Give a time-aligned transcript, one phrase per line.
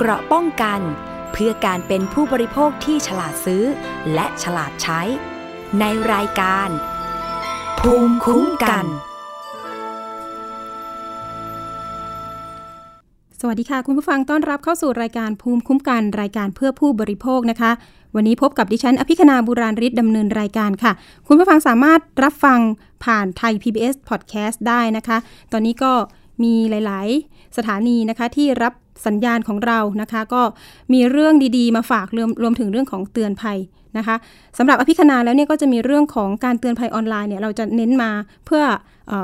[0.00, 0.80] เกราะป้องกัน
[1.32, 3.64] เพื่อการเป็นผู้บริโภคที่ฉลาดซื้อ
[4.14, 5.00] และฉลาดใช้
[5.80, 6.68] ในรายการ
[7.80, 8.84] ภูมิคุ้มกัน
[13.40, 17.70] สวัสดีค่ะ คุณผู้ฟังต้อนรับเข้าสู่รายการภูมิคุ้มกัน รายการเพื่อผู้บริโภคนะคะ
[18.14, 20.92] วันนี้พบกับดิฉันอภิคณาบุราริศดำเนินรายการค่ะ
[21.26, 22.60] คุณผู้ฟังสามารถรับฟัง
[23.04, 25.16] ผ่านไทย PBS Podcast ได้นะคะ
[25.52, 25.92] ตอนนี้ก็
[26.42, 28.72] มีหลาย ๆ สถานีนะคะที่รับ
[29.06, 30.42] สัญญาณของเรานะคะ ก็
[30.92, 33.58] มีเรื่องดีๆ มาฝากรวมรวมถึงเรื่องของเตือนภัย
[33.98, 34.16] นะคะ
[34.58, 38.10] สำหรับอภิคณาแล้วเนี่ยก็จะมีเรื่องของการเตือนภัยออนไลน์เนี่ยเราจะเน้นมา
[38.46, 38.62] เพื่อ
[39.12, 39.14] อ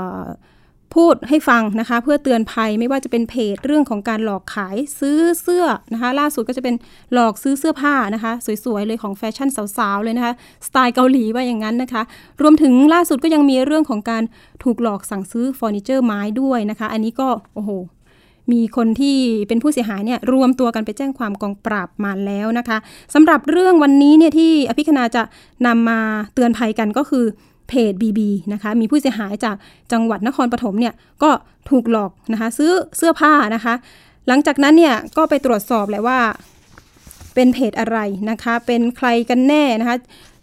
[0.95, 6.75] พูดให้ฟังนะคะเพื่อเตือนภัยไม่ว่าจะเป็นเพจเรื่องของการหลอกขายซื้อเสื้อนะคะล่าสุดก็จะเป็น
[7.13, 8.33] หลอกซื้อเสื้อผ้านะคะ
[8.65, 10.35] สวยๆเลยของแฟชั่นสาวๆเลยนะคะ
[10.67, 12.03] สไตล์เกาหลีว่าอย่างนั้นนะคะ
[12.43, 14.23] รวมถึงล่าสุดก็ยังมีเรื่องของการ
[14.65, 17.71] ถูกหลอกสั่งซื้อเฟอร์นิเจอร์ไม้ด้วยนะคะ อันนี้ก็โอ้โห
[18.53, 19.17] มีคนที่
[19.49, 22.79] เป็นผู้เสียหายเนี่ยรวมตัวกันไปแจ้งความกองปราบมาแล้วนะคะ
[23.15, 25.23] สำหรับเรื่องวันนี้เนี่ยที่อภิคณาจะ
[25.67, 26.01] นำมา
[26.35, 27.25] เตือนภัยกันก็คือ
[27.69, 28.21] เพจ BB
[28.53, 29.57] นะคะมีผู้เสียหายจาก
[29.93, 31.31] จังหวัดนครปฐมเนี่ยก็
[31.71, 33.75] ถูกหลอกนะคะซื้อเสื้อผ้านะคะ
[34.29, 36.19] หลังจากนั้นเนี่ยก็ไปตรวจสอบแหละว่า
[37.35, 37.99] เป็นเพจอะไร
[38.31, 39.97] นะคะ เป็นใครกันแน่นะคะ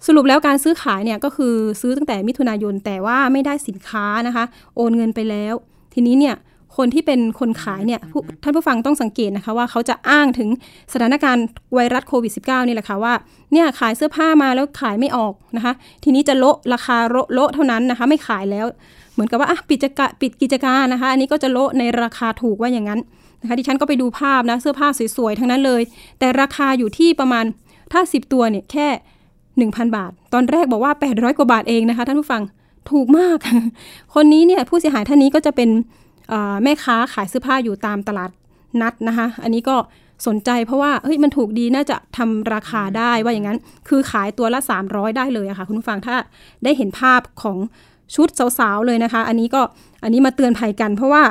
[0.08, 4.44] สรุปแล้วการซื้อขายเนี่ยก็คือซื้อตั้งแต่มิถุนายนแต่ว่าไม่ได้สินค้านะคะ
[4.75, 5.53] โอนเงินไปแล้ว
[5.94, 6.36] ทีนี้เนี่ย
[6.78, 8.02] คนที่เป็นคนขายเนี่ย
[8.44, 10.50] ท่านผู้ฟังต้องสังเกตนะคะว่าเขาจะอ้างถึง
[10.94, 13.14] สถานการณ์ไวรัสโควิด -19 นี่แหละค่ะว่า
[13.53, 18.66] เนี่ยขายเสื้อผ้ามาแล้วขายไม่ออกนะคะ ทีนี้จะโละราคาโละโละเท่านั้นนะคะ ไม่ขายแล้ว
[19.14, 23.00] เหมือนกับว่าอะปิดกิจการปิดกิจการนะคะ อันนี้ก็จะโละในราคาถูกว่าอย่างนั้น
[23.42, 25.81] นะคะดิฉันก็ไปดูภาพนะเสื้อผ้าสวยๆทั้งนั้นเลย
[26.20, 27.45] แต่ราคาอยู่ที่ประมาณ
[27.92, 28.88] ถ้า 10 ตัวเนี่ยแค่
[29.70, 32.42] 1,000 บาท ตอนแรกบอกว่า 800 กว่าบาทเองนะคะท่านผู้ฟัง
[32.92, 33.38] ถูกมาก
[34.16, 35.70] คนนี้เนี่ยผู้เสียหายท่านนี้ก็จะเป็น
[36.63, 38.31] แม่ค้าขายเสื้อผ้าอยู่ตามตลาด
[38.81, 39.75] นัดนะคะ อันนี้ก็
[40.27, 46.16] สนใจเพราะว่าเฮ้ยมันถูกดีน่าจะทำราคาได้ว่าอย่างนั้น คือขายตัวละ 300 ได้เลยอะค่ะ คุณผู้ฟังถ้า
[46.63, 47.57] ได้เห็นภาพของ
[48.16, 48.29] ชุด
[48.59, 49.62] สาวๆเลยนะคะ อันนี้ก็
[50.03, 51.23] อันนี้มาเตือนภัยกัน เพราะว่า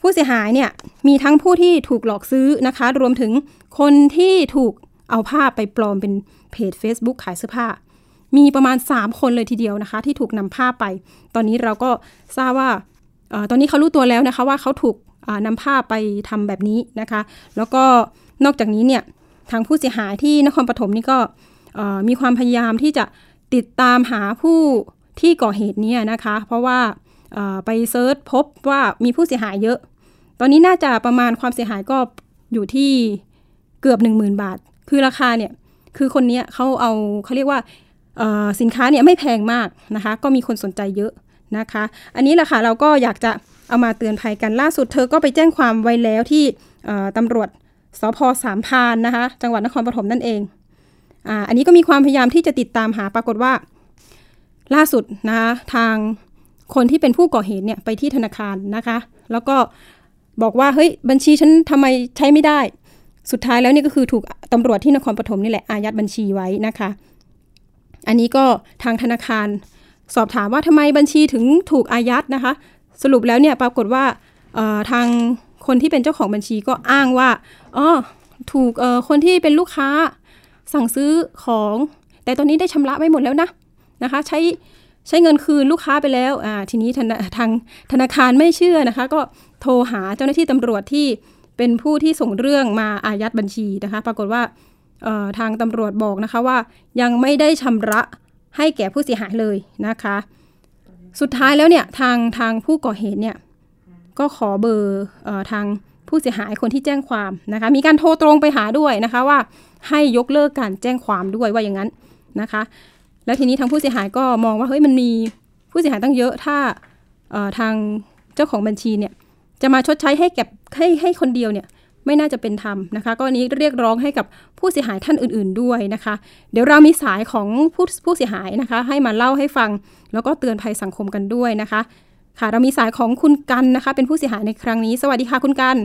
[0.00, 0.70] ผู้เสียหายเนี่ย
[1.08, 3.32] มีทั้งผู้ที่ถูกหลอกซื้อนะคะ รวมถึง
[3.78, 4.72] คนที่ถูก
[5.10, 6.12] เอาภาพไปปลอมเป็น
[6.52, 7.66] เพจ Facebook ขายเสื้อผ้า
[8.36, 10.84] มีประมาณ 3 คนเลยทีเดียวนะคะ ที่ถูกนำภาพไป
[11.34, 11.90] ตอนนี้เราก็
[12.36, 12.70] ทราบว่า
[13.50, 14.96] ตอนนี้เขารู้ตัวแล้วนะคะว่าเขาถูก
[15.46, 15.94] นำภาพไป
[16.28, 17.20] ทำแบบนี้นะคะ
[17.56, 17.84] แล้วก็
[18.44, 19.02] นอกจากนี้เนี่ย
[19.50, 21.18] ทางผู้เสียหายที่นครปฐมนี่ก็
[22.08, 23.04] มีความพยายามที่จะ
[23.54, 24.60] ติดตามหาผู้
[25.20, 26.78] ที่ก่อเหตุนี้นะคะ เพราะว่า
[27.64, 29.78] ไปเซิร์ชพบว่ามีผู้เสียหายเยอะ
[30.40, 31.98] ตอนนี้น่าจะประมาณความเสียหายก็
[32.52, 32.90] อยู่ที่
[33.82, 34.58] เกือบ 1 0,000 บาท
[34.88, 35.52] คือราคาเนี่ย
[35.96, 36.92] คือคนนี้เขาเอา
[37.24, 37.60] เขาเรียกว่า
[38.60, 41.12] สินค้าเนี่ยไม่แพงมากนะคะ ก็มีคนสนใจเยอะ
[41.58, 41.84] นะคะ
[42.16, 43.30] อันนี้แหละค่ะเราก็อยากจะ
[43.68, 46.44] เอามาเตือนภัยกันล่าสุดเธอก็ไปแจ้งความไว้แล้วที่
[47.16, 47.48] ตำรวจ
[48.00, 50.40] สพสามพานนะคะ จังหวัดนครปฐมนั่นเอง
[51.28, 53.52] อ่าอันนี้ก็มีความพยายามที่จะติดตามหาปรากฏว่า
[54.74, 55.94] ล่าสุดนะคะทาง
[56.74, 58.98] คนที่เป็นผู้ก่อเหตุเนี่ยไปที่ธนาคารนะคะ
[59.32, 59.56] แล้วก็
[60.42, 62.60] บอกว่าเฮ้ยบัญชีฉันทำไมใช้ไม่ได้
[63.30, 64.22] สุดท้ายแล้วนี่ก็คือถูก
[64.52, 66.88] ตำรวจที่นครปฐมนี่แหละอายัดบัญชีไว้นะคะ
[68.08, 68.44] อันนี้ก็
[68.82, 69.46] ทางธนาคาร
[70.14, 72.52] สอบถามว่าทำไมบัญชีถึงถูกอายัดนะคะ
[73.02, 74.04] สรุปแล้วเนี่ยปรากฏว่า
[74.90, 75.06] ทาง
[75.66, 77.30] คนที่เป็นเจ้าของบัญชีก็อ้างว่า
[77.76, 77.88] อ๋อ
[78.52, 78.72] ถูก
[79.08, 79.88] คนที่เป็นลูกค้า
[80.72, 81.12] สั่งซื้อ
[81.44, 81.76] ของ
[82.24, 83.48] แต่ตอนนี้ได้ชำระไว้หมดแล้วนะ
[84.02, 84.38] นะคะ ใช้
[85.08, 86.90] ใช้เงินคืนลูกค้าไปแล้วอ่าทีนี้
[87.36, 87.50] ทาง
[87.92, 89.20] ธนาคารไม่เชื่อนะคะ ก็
[89.60, 91.06] โทรหาเจ้าหน้าที่ตำรวจที่
[91.56, 94.42] เป็นผู้ที่ส่งเรื่องมาอายัดบัญชีนะคะ ปรากฏว่า
[95.38, 96.58] ทางตำรวจบอกนะคะว่า
[97.00, 98.00] ยังไม่ได้ชำระ
[98.56, 100.16] ให้แก่ผู้เสียหายเลยนะคะ
[101.20, 103.36] สุดท้ายแล้วเนี่ยทางทางผู้ก่อเหตุเนี่ย
[104.18, 105.64] ก็ขอเบอร์ออทาง
[106.08, 109.38] ผู้เสียหายคนที่แจ้งความนะคะ มีการโทรตรงไปหาด้วยนะคะว่า
[109.88, 111.88] ให้ยกเลิกการแจ้งความด้วยว่าอย่างนั้น
[112.40, 112.62] นะคะ
[113.26, 115.10] แล้วทีนี้ทางผู้เสียหายก็มองว่าเฮ้ยมันมี
[115.72, 116.56] ผู้เสียหายตั้งเยอะถ้า
[117.58, 117.74] ทาง
[118.34, 119.12] เจ้าของบัญชีเนี่ย
[119.62, 120.44] จะมาชดใช้ให้แก่
[120.76, 121.66] ให้ให้คนเดียวเนี่ย
[122.06, 124.26] ไม่น่าจะเป็นธรรมนะคะ ก็นี้เรียกร้องให้กับ
[124.58, 126.14] ผู้เสียหายท่านอื่น ๆด้วยนะคะ
[126.52, 129.70] เดี๋ยวเรามีสายของผู้ผู้เสียหายนะคะ ให้มาเล่าให้ฟัง
[130.12, 131.80] แล้วก็เตือนภัยสังคมกันด้วยนะคะ
[132.38, 135.76] ค่ะ เรามีสายของคุณกันนะคะ เป็นผู้เสียหายในครั้งนี้ สวัสดีค่ะคุณกัน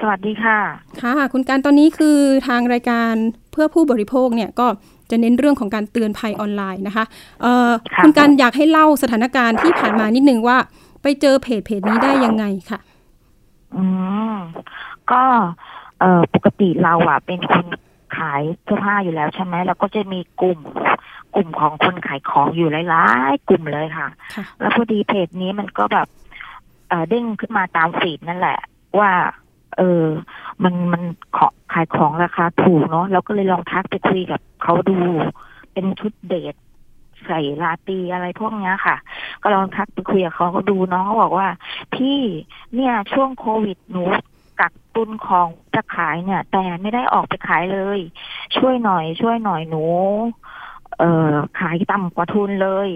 [0.00, 0.58] สวัสดีค่ะ
[1.00, 3.14] ค่ะ คุณกันตอนนี้คือทางรายการ
[3.52, 4.66] เพื่อผู้บริโภคเนี่ยก็
[5.10, 7.04] จะเน้นเรื่องของการเตือนภัยออนไลน์นะคะ
[7.42, 7.70] เอ่อ
[8.02, 10.56] คุณกันอยากให้เล่าสถานการณ์ที่ผ่านมานิดนึงว่า
[11.02, 12.78] ไปเจอเพจเพจนี้ได้ยังไงค่ะ
[13.76, 13.84] อื
[14.34, 14.36] ม
[15.12, 15.22] ก็
[16.00, 17.66] เอ่อปกติเราอะเป็นคน
[18.16, 20.58] ขายเสื้อผ้าอยู่แล้วใช่ไหมแล้วก็จะมีกลุ่ม
[21.34, 24.08] กลุ่มของคนขายของอยู่หลายๆกลุ่มเลยค่ะ
[24.58, 26.08] แล้วพอดีเพจนี้มันก็แบบ
[26.88, 28.58] เอ่อเด้งขึ้นมาตามฟีดนั่นแหละ
[28.98, 29.10] ว่า
[29.76, 30.04] เออ
[30.62, 31.02] มันมัน
[31.36, 34.98] ขอขายของราคาถูกเนาะเราก็เลยลองทักไปคุยกับเขาดู
[35.72, 36.54] เป็นชุดเดท
[37.26, 38.96] ใส่ลาตีอะไรพวกเนี้ยค่ะ
[39.42, 41.48] ก็ลองทักไปคุยกับเขาก็ดูน้องเขาบอกว่า
[41.94, 42.18] พี่
[42.74, 44.02] เนี่ยช่วงโควิดหนู
[44.60, 47.98] กักตุนของจะขายเนี่ย แต่ไม่ได้ออกไปขายเลย
[48.56, 49.84] ช่วยหน่อย ช่วยหน่อยหนู
[50.98, 52.88] เอ่อขายต่ำกว่าทุนเลย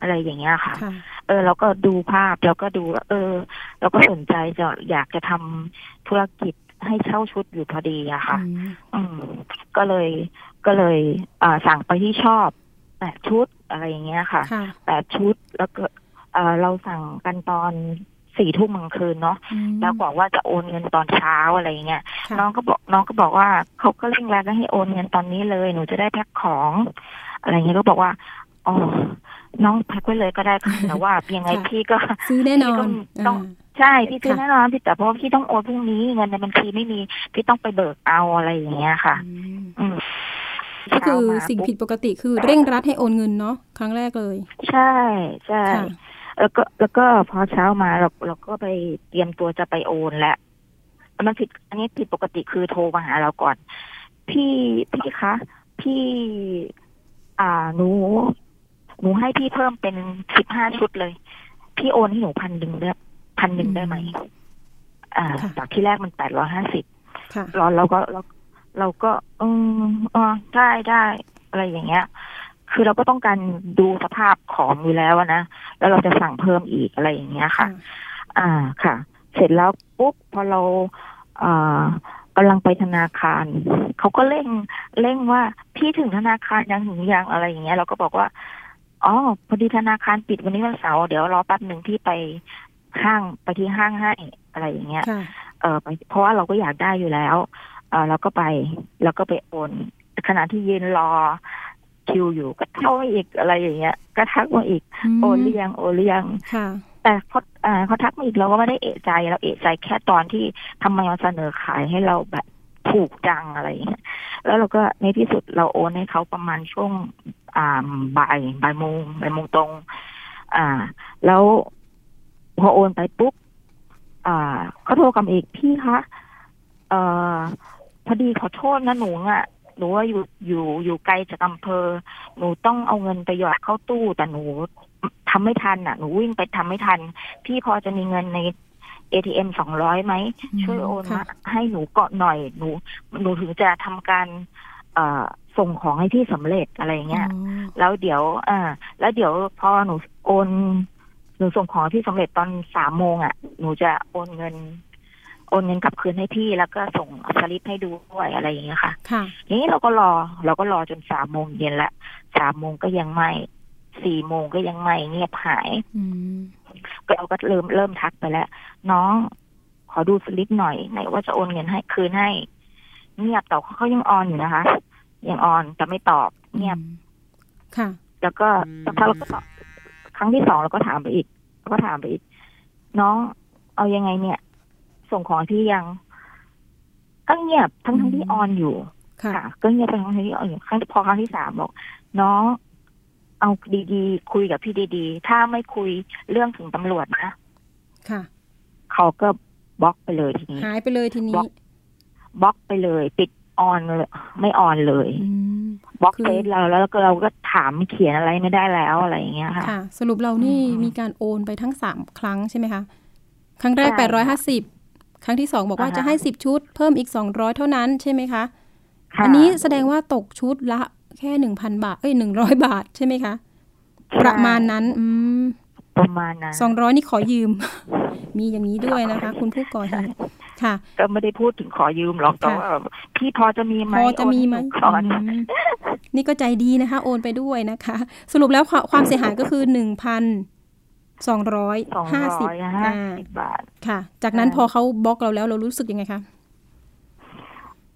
[0.00, 0.92] อะไรอย่างเงี้ยค่ะค่ะ
[1.26, 3.32] เออ เราก็ดูภาพแล้วก็ดูว่าเออ
[3.80, 6.54] เราก็สนใจจะอยากจะทำธุรกิจ
[6.86, 9.16] ให้เช่าชุดอยู่พอดีอะค่ะ อืมอืม
[9.76, 10.08] ก็เลย
[10.66, 10.98] ก็เลย
[11.42, 12.48] อ่าสั่งไปที่ชอบ
[12.98, 15.82] แปดชุดอะไรอย่างเงี้ยค่ะค่ะแปดชุดแล้วก็
[16.34, 17.72] เอ่อเราสั่งกันตอน
[18.38, 23.48] สี่ทุ่มกลางคืนเนาะอืมแล้วบอกว่าจะโอนเงินตอนเช้าอะไรอย่างเงี้ยค่ะน้องก็บอกน้องก็บอกว่า
[23.80, 26.72] เขาก็เร่งรัดให้โอนเงินตอนนี้เลยหนูจะได้แพ็คของ
[27.42, 28.10] อะไรเงี้ยก็บอกว่า
[28.66, 28.74] อ๋อ
[29.64, 31.96] น้องแพ็คไว้เลยก็ได้ค่ะแต่ว่ายังไงค่ะพี่ก็
[32.28, 36.98] ซื้อแน่นอนพี่ต้องอ่าใช่พี่ซื้อค่ะแน่นอนพี่แต่เพราะว่าพี่ต้องโอนพรุ่งนี้เงินในบัญชีไม่มี
[37.34, 39.94] พี่ต้องไปเบิกเอาอะไรอย่างเงี้ยค่ะ อืมอืม
[40.92, 44.36] ก็คือเช้ามาสิ่งปุ๊บผิดปกติคือเร่งรัดให้โอนเงินเนาะครั้งแรกเลย
[44.70, 44.92] ใช่
[45.46, 45.84] ใช่ค่ะ
[46.38, 48.66] แล้วก็แล้วก็พอเช้ามาเราเราก็ไป
[49.08, 50.36] เตรียมตัวจะไปโอนแล้ว
[51.26, 53.56] มันผิด อันนี้ผิดปกติคือโทรมาหาเราก่อน
[54.30, 54.52] พี่
[54.92, 55.32] พี่คะ
[55.80, 56.02] พี่
[57.40, 57.88] อ่าหนู
[59.00, 59.96] หนูให้พี่เพิ่มเป็น
[60.36, 61.12] สิบห้าชุดเลย
[61.78, 62.90] พี่โอนให้หนูพันหนึ่งได้
[63.40, 63.96] พันหนึ่งได้ไหม
[65.16, 66.84] อ่าค่ะจากที่แรกมันแปดร้อยห้าสิบ
[67.34, 68.20] ค่ะเราเราก็เรา
[68.78, 69.10] เราก็
[69.40, 69.48] อื
[69.90, 71.02] มอ่าได้ได้
[71.50, 72.04] อะไรอย่างเงี้ย
[72.74, 73.38] คือเราก็ต้องการ
[73.80, 75.42] ดูสภาพของอยู่แล้วอะนะ
[75.78, 77.66] แล้วเราจะสั่งเพิ่มอีกอะไรอย่างเงี้ยค่ะ
[78.38, 78.50] อ่า
[78.84, 78.94] ค่ะ
[79.34, 80.60] เสร็จแล้วปุ๊บพอเรา
[81.42, 81.82] อ่า
[82.36, 83.44] กำลังไปธนาคาร
[83.98, 84.46] เขาก็เร่ง
[85.00, 85.42] เร่งว่า
[85.76, 88.26] พี่ถึงธนาคารยังถึงยังอะไรอย่างเงี้ย เราก็บอกว่า
[89.04, 89.14] อ๋อ
[89.48, 92.10] พอดีธนาคารปิดวันนี้วันเสาร์เดี๋ยวรอแป๊บหนึ่งที่ไป
[93.02, 94.12] ห้างไปที่ห้างให้
[94.52, 95.22] อะไรอย่างเงี้ยค่ะ
[95.60, 97.36] เออไปเพราะว่าเราก็อยากได้อยู่แล้ว
[97.90, 98.42] เออเราก็ไป
[99.02, 99.70] แล้วก็ไปโอน
[100.28, 101.10] ขณะที่ยืนรอ
[102.10, 104.82] คิวอยู่ก็เข้ามาอีกอะไรอย่างเงี้ยก็ทักมาอีก
[105.16, 106.22] มโอนเรียงโอนเรียง
[106.54, 106.66] ค่ะ
[107.02, 110.44] แต่เขาอ่าเขาทักมาอีกเราก็ไม่ได้เอะใจเราเอะใจแค่ตอนที่
[110.82, 112.46] ทำไมมาเสนอขายให้เราแบบ
[112.90, 114.02] ถูกจังอะไรอย่างเงี้ย
[114.44, 116.90] แล้วเราก็ในที่สุดเราโอนให้เขาประมาณช่วง
[117.56, 117.86] อ่า
[118.18, 119.70] บ่ายบ่ายโมงบ่ายโมงตรง
[120.56, 120.66] อ่า
[121.26, 121.42] แล้ว
[122.60, 123.34] พอโอนไปปุ๊บ
[124.26, 125.98] อ่าเขาโทรกลับมาอีกพี่คะ
[126.88, 127.00] เอ่
[127.34, 127.36] อ
[128.06, 129.44] พอดีขอโทษนะหนูอะ
[129.76, 131.84] หนูว่าอยู่อยู่อยู่ไกลจากอำเภอ
[132.38, 134.42] หนูต้องเอาเงินไปหยอดเข้าตู้ แต่หนู
[135.30, 137.00] ทำไม่ทันอะหนูวิ่งไปทำไม่ทัน
[137.44, 138.40] พี่พอจะมีเงินใน
[139.12, 142.68] ATM สองร้อยไหมอืมช่วยโอนค่ะมาให้หนูเกาะหน่อยหนู
[143.22, 144.26] หนูถึงจะทำการ
[144.94, 145.24] เอ่อ
[145.56, 148.58] ส่งของให้ที่สำเร็จอะไรอย่างเงี้ยอ๋อแล้วเดี๋ยวอ่า
[149.00, 149.94] แล้วเดี๋ยวพอหนู
[150.26, 150.48] โอน
[151.38, 154.54] หนูส่งของที่สำเร็จตอนสามโมงอะ หนูจะโอนเงิน
[155.48, 157.08] โอนเงินกลับคืนให้พี่แล้วก็ส่ง
[157.40, 160.10] สลิปให้ดูด้วยอะไรอย่างเงี้ยค่ะค่ะทีนี้เราก็รอ
[160.44, 161.90] เราก็รอจนสามโมงเย็นละ
[162.38, 163.30] สามโมงก็ยังไม่
[164.02, 166.02] สี่โมงก็ยังไม่เงียบหายอื
[166.34, 166.36] ม
[167.06, 168.48] ก็เราก็เริ่มเริ่มทักไปแล้ว
[168.90, 169.12] น้อง
[169.90, 172.30] ขอดูสลิปหน่อยไหนว่าจะโอนเงินให้คืนให้
[173.18, 174.62] เงียบแต่เขายังออนอยู่นะคะ
[175.28, 176.78] ยังออนแต่ไม่ตอบเงียบ
[177.76, 177.88] ค่ะ
[178.22, 178.48] แล้วก็
[178.84, 179.44] สักพักเราก็ตอบ
[180.16, 181.26] ครั้งที่สองเราก็ถามไปอีก
[181.60, 182.22] เราก็ถามไปอีก
[183.00, 183.16] น้อง
[183.76, 184.38] เอายังไงเนี่ย
[185.10, 185.84] ส่งของที่ยัง
[187.28, 188.74] ก็เงียบทั้งทั้งที่ออนอยู่
[189.22, 191.70] ค่ะค่ะก็เงียบไปทั้งที่ออนอยู่ครั้งพอครั้งที่สามบอก
[192.20, 192.42] น้อง
[193.40, 193.50] เอา
[193.92, 195.90] ดีๆคุยกับพี่ดีๆ ถ้าไม่คุย
[196.30, 197.32] เรื่องถึงตำรวจนะ
[198.10, 198.20] ค่ะ
[198.92, 199.28] เขาก็
[199.82, 201.50] บล็อกไปเลยทีนี้หายไปเลยทีบล็นี้อก
[202.42, 203.30] บล็อกไปเลย ปิด
[203.60, 205.30] ออนเลยไม่ออนเลยอื
[205.64, 205.66] ม
[206.02, 212.82] บล็อกคือเฟซเราแล้วก็เราก็ถามเขียนอะไรไม่ได้แล้วอะไรอย่างเงี้ยค่ะค่ะสรุปเรานี่อืมมีการโอนไปทั้งสามครั้งใช่ไหมคะ
[213.62, 214.62] ครั้งแรกใช่แปดร้อยห้าสิบ
[215.24, 218.42] ครั้งที่สองบอกว่าอ่าฮะจะให้สิบชุด เพิ่มอีกสองร้อยเท่านั้นใช่ไหมคะ
[219.16, 220.80] ค่ะอันนี้แสดงว่าตกชุดละ
[221.18, 223.34] แค่หนึ่งพันบาท เอ้ยหนึ่งร้อยบาทใช่ไหมคะ
[224.22, 225.04] ประมาณนั้นอื
[225.40, 225.42] ม
[225.98, 227.50] ประมาณนั้นสองร้อยนี่ขอยืม
[228.38, 230.14] มีอย่างนี้ด้วยนะคะ คุณผู้ก่อเหตุ
[230.62, 232.70] ค่ะ ก็ไม่ได้พูดถึงขอยืมหรอกแต่ค่ะว่า
[233.16, 235.40] พี่พอจะมีไหมพอจะมีไหมโอนให้นูก่อนอืม
[236.14, 237.96] นี่ก็ใจดีนะคะ โอนไปด้วยนะคะ
[238.32, 240.22] สรุปแล้วความความเสียหายก็คือหนึ่งพัน
[241.28, 246.20] สองร้อยสองห้าร้สิบอยห้าสิบบาท ค่ะ จากนั้นใช่พอเขาบล็อกเราแล้วเรารู้สึกยังไงคะ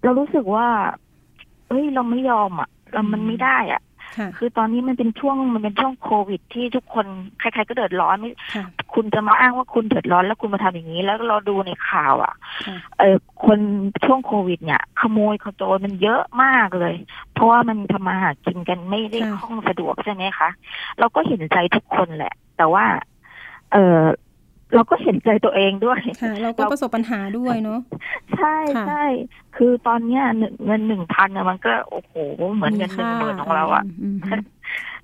[0.03, 0.67] เรารู้สึกว่า
[1.67, 3.81] เฮ้ย เราไม่ยอมอะ เรามันไม่ได้อะ
[4.17, 7.05] ค่ะคือตอนนี้มันเป็นช่วงมันเป็นช่วงโควิด ที่ทุกคน
[7.39, 12.35] ใคร ๆ ก็เดือดร้อนไม่ค่ะคุณจะมาอ้างว่าคุณเดือดร้อนแล้วคุณมาทำอย่างนี้ แล้วเราดูในข่าวอะ
[12.65, 13.59] ค่ะ เออคน
[14.05, 16.95] ช่วงโควิด เนี่ย ขโมยขโจรมันเยอะมากเลย
[17.33, 20.49] เพราะว่ามันทำมาหากินกันไม่ได้ค่ะคล่องสะดวกใช่ไหมคะ
[20.99, 22.85] เราก็เห็นใจทุกคนแหละ แต่ว่า
[23.73, 24.01] เออ
[24.75, 27.79] เราก็เห็นใจตัวเองด้วยค่ะเราก็ประสบปัญหาด้วยเนาะ
[28.37, 29.05] ใช่ค่ะใช่
[29.55, 32.13] คือตอนเนี้ยหนึ่งเงินหนึ่งพันอะมันก็โอ้โห
[32.53, 34.07] เหมือนเงินหนึ่งหมื่นของเราอะมอื
[34.39, 34.41] ม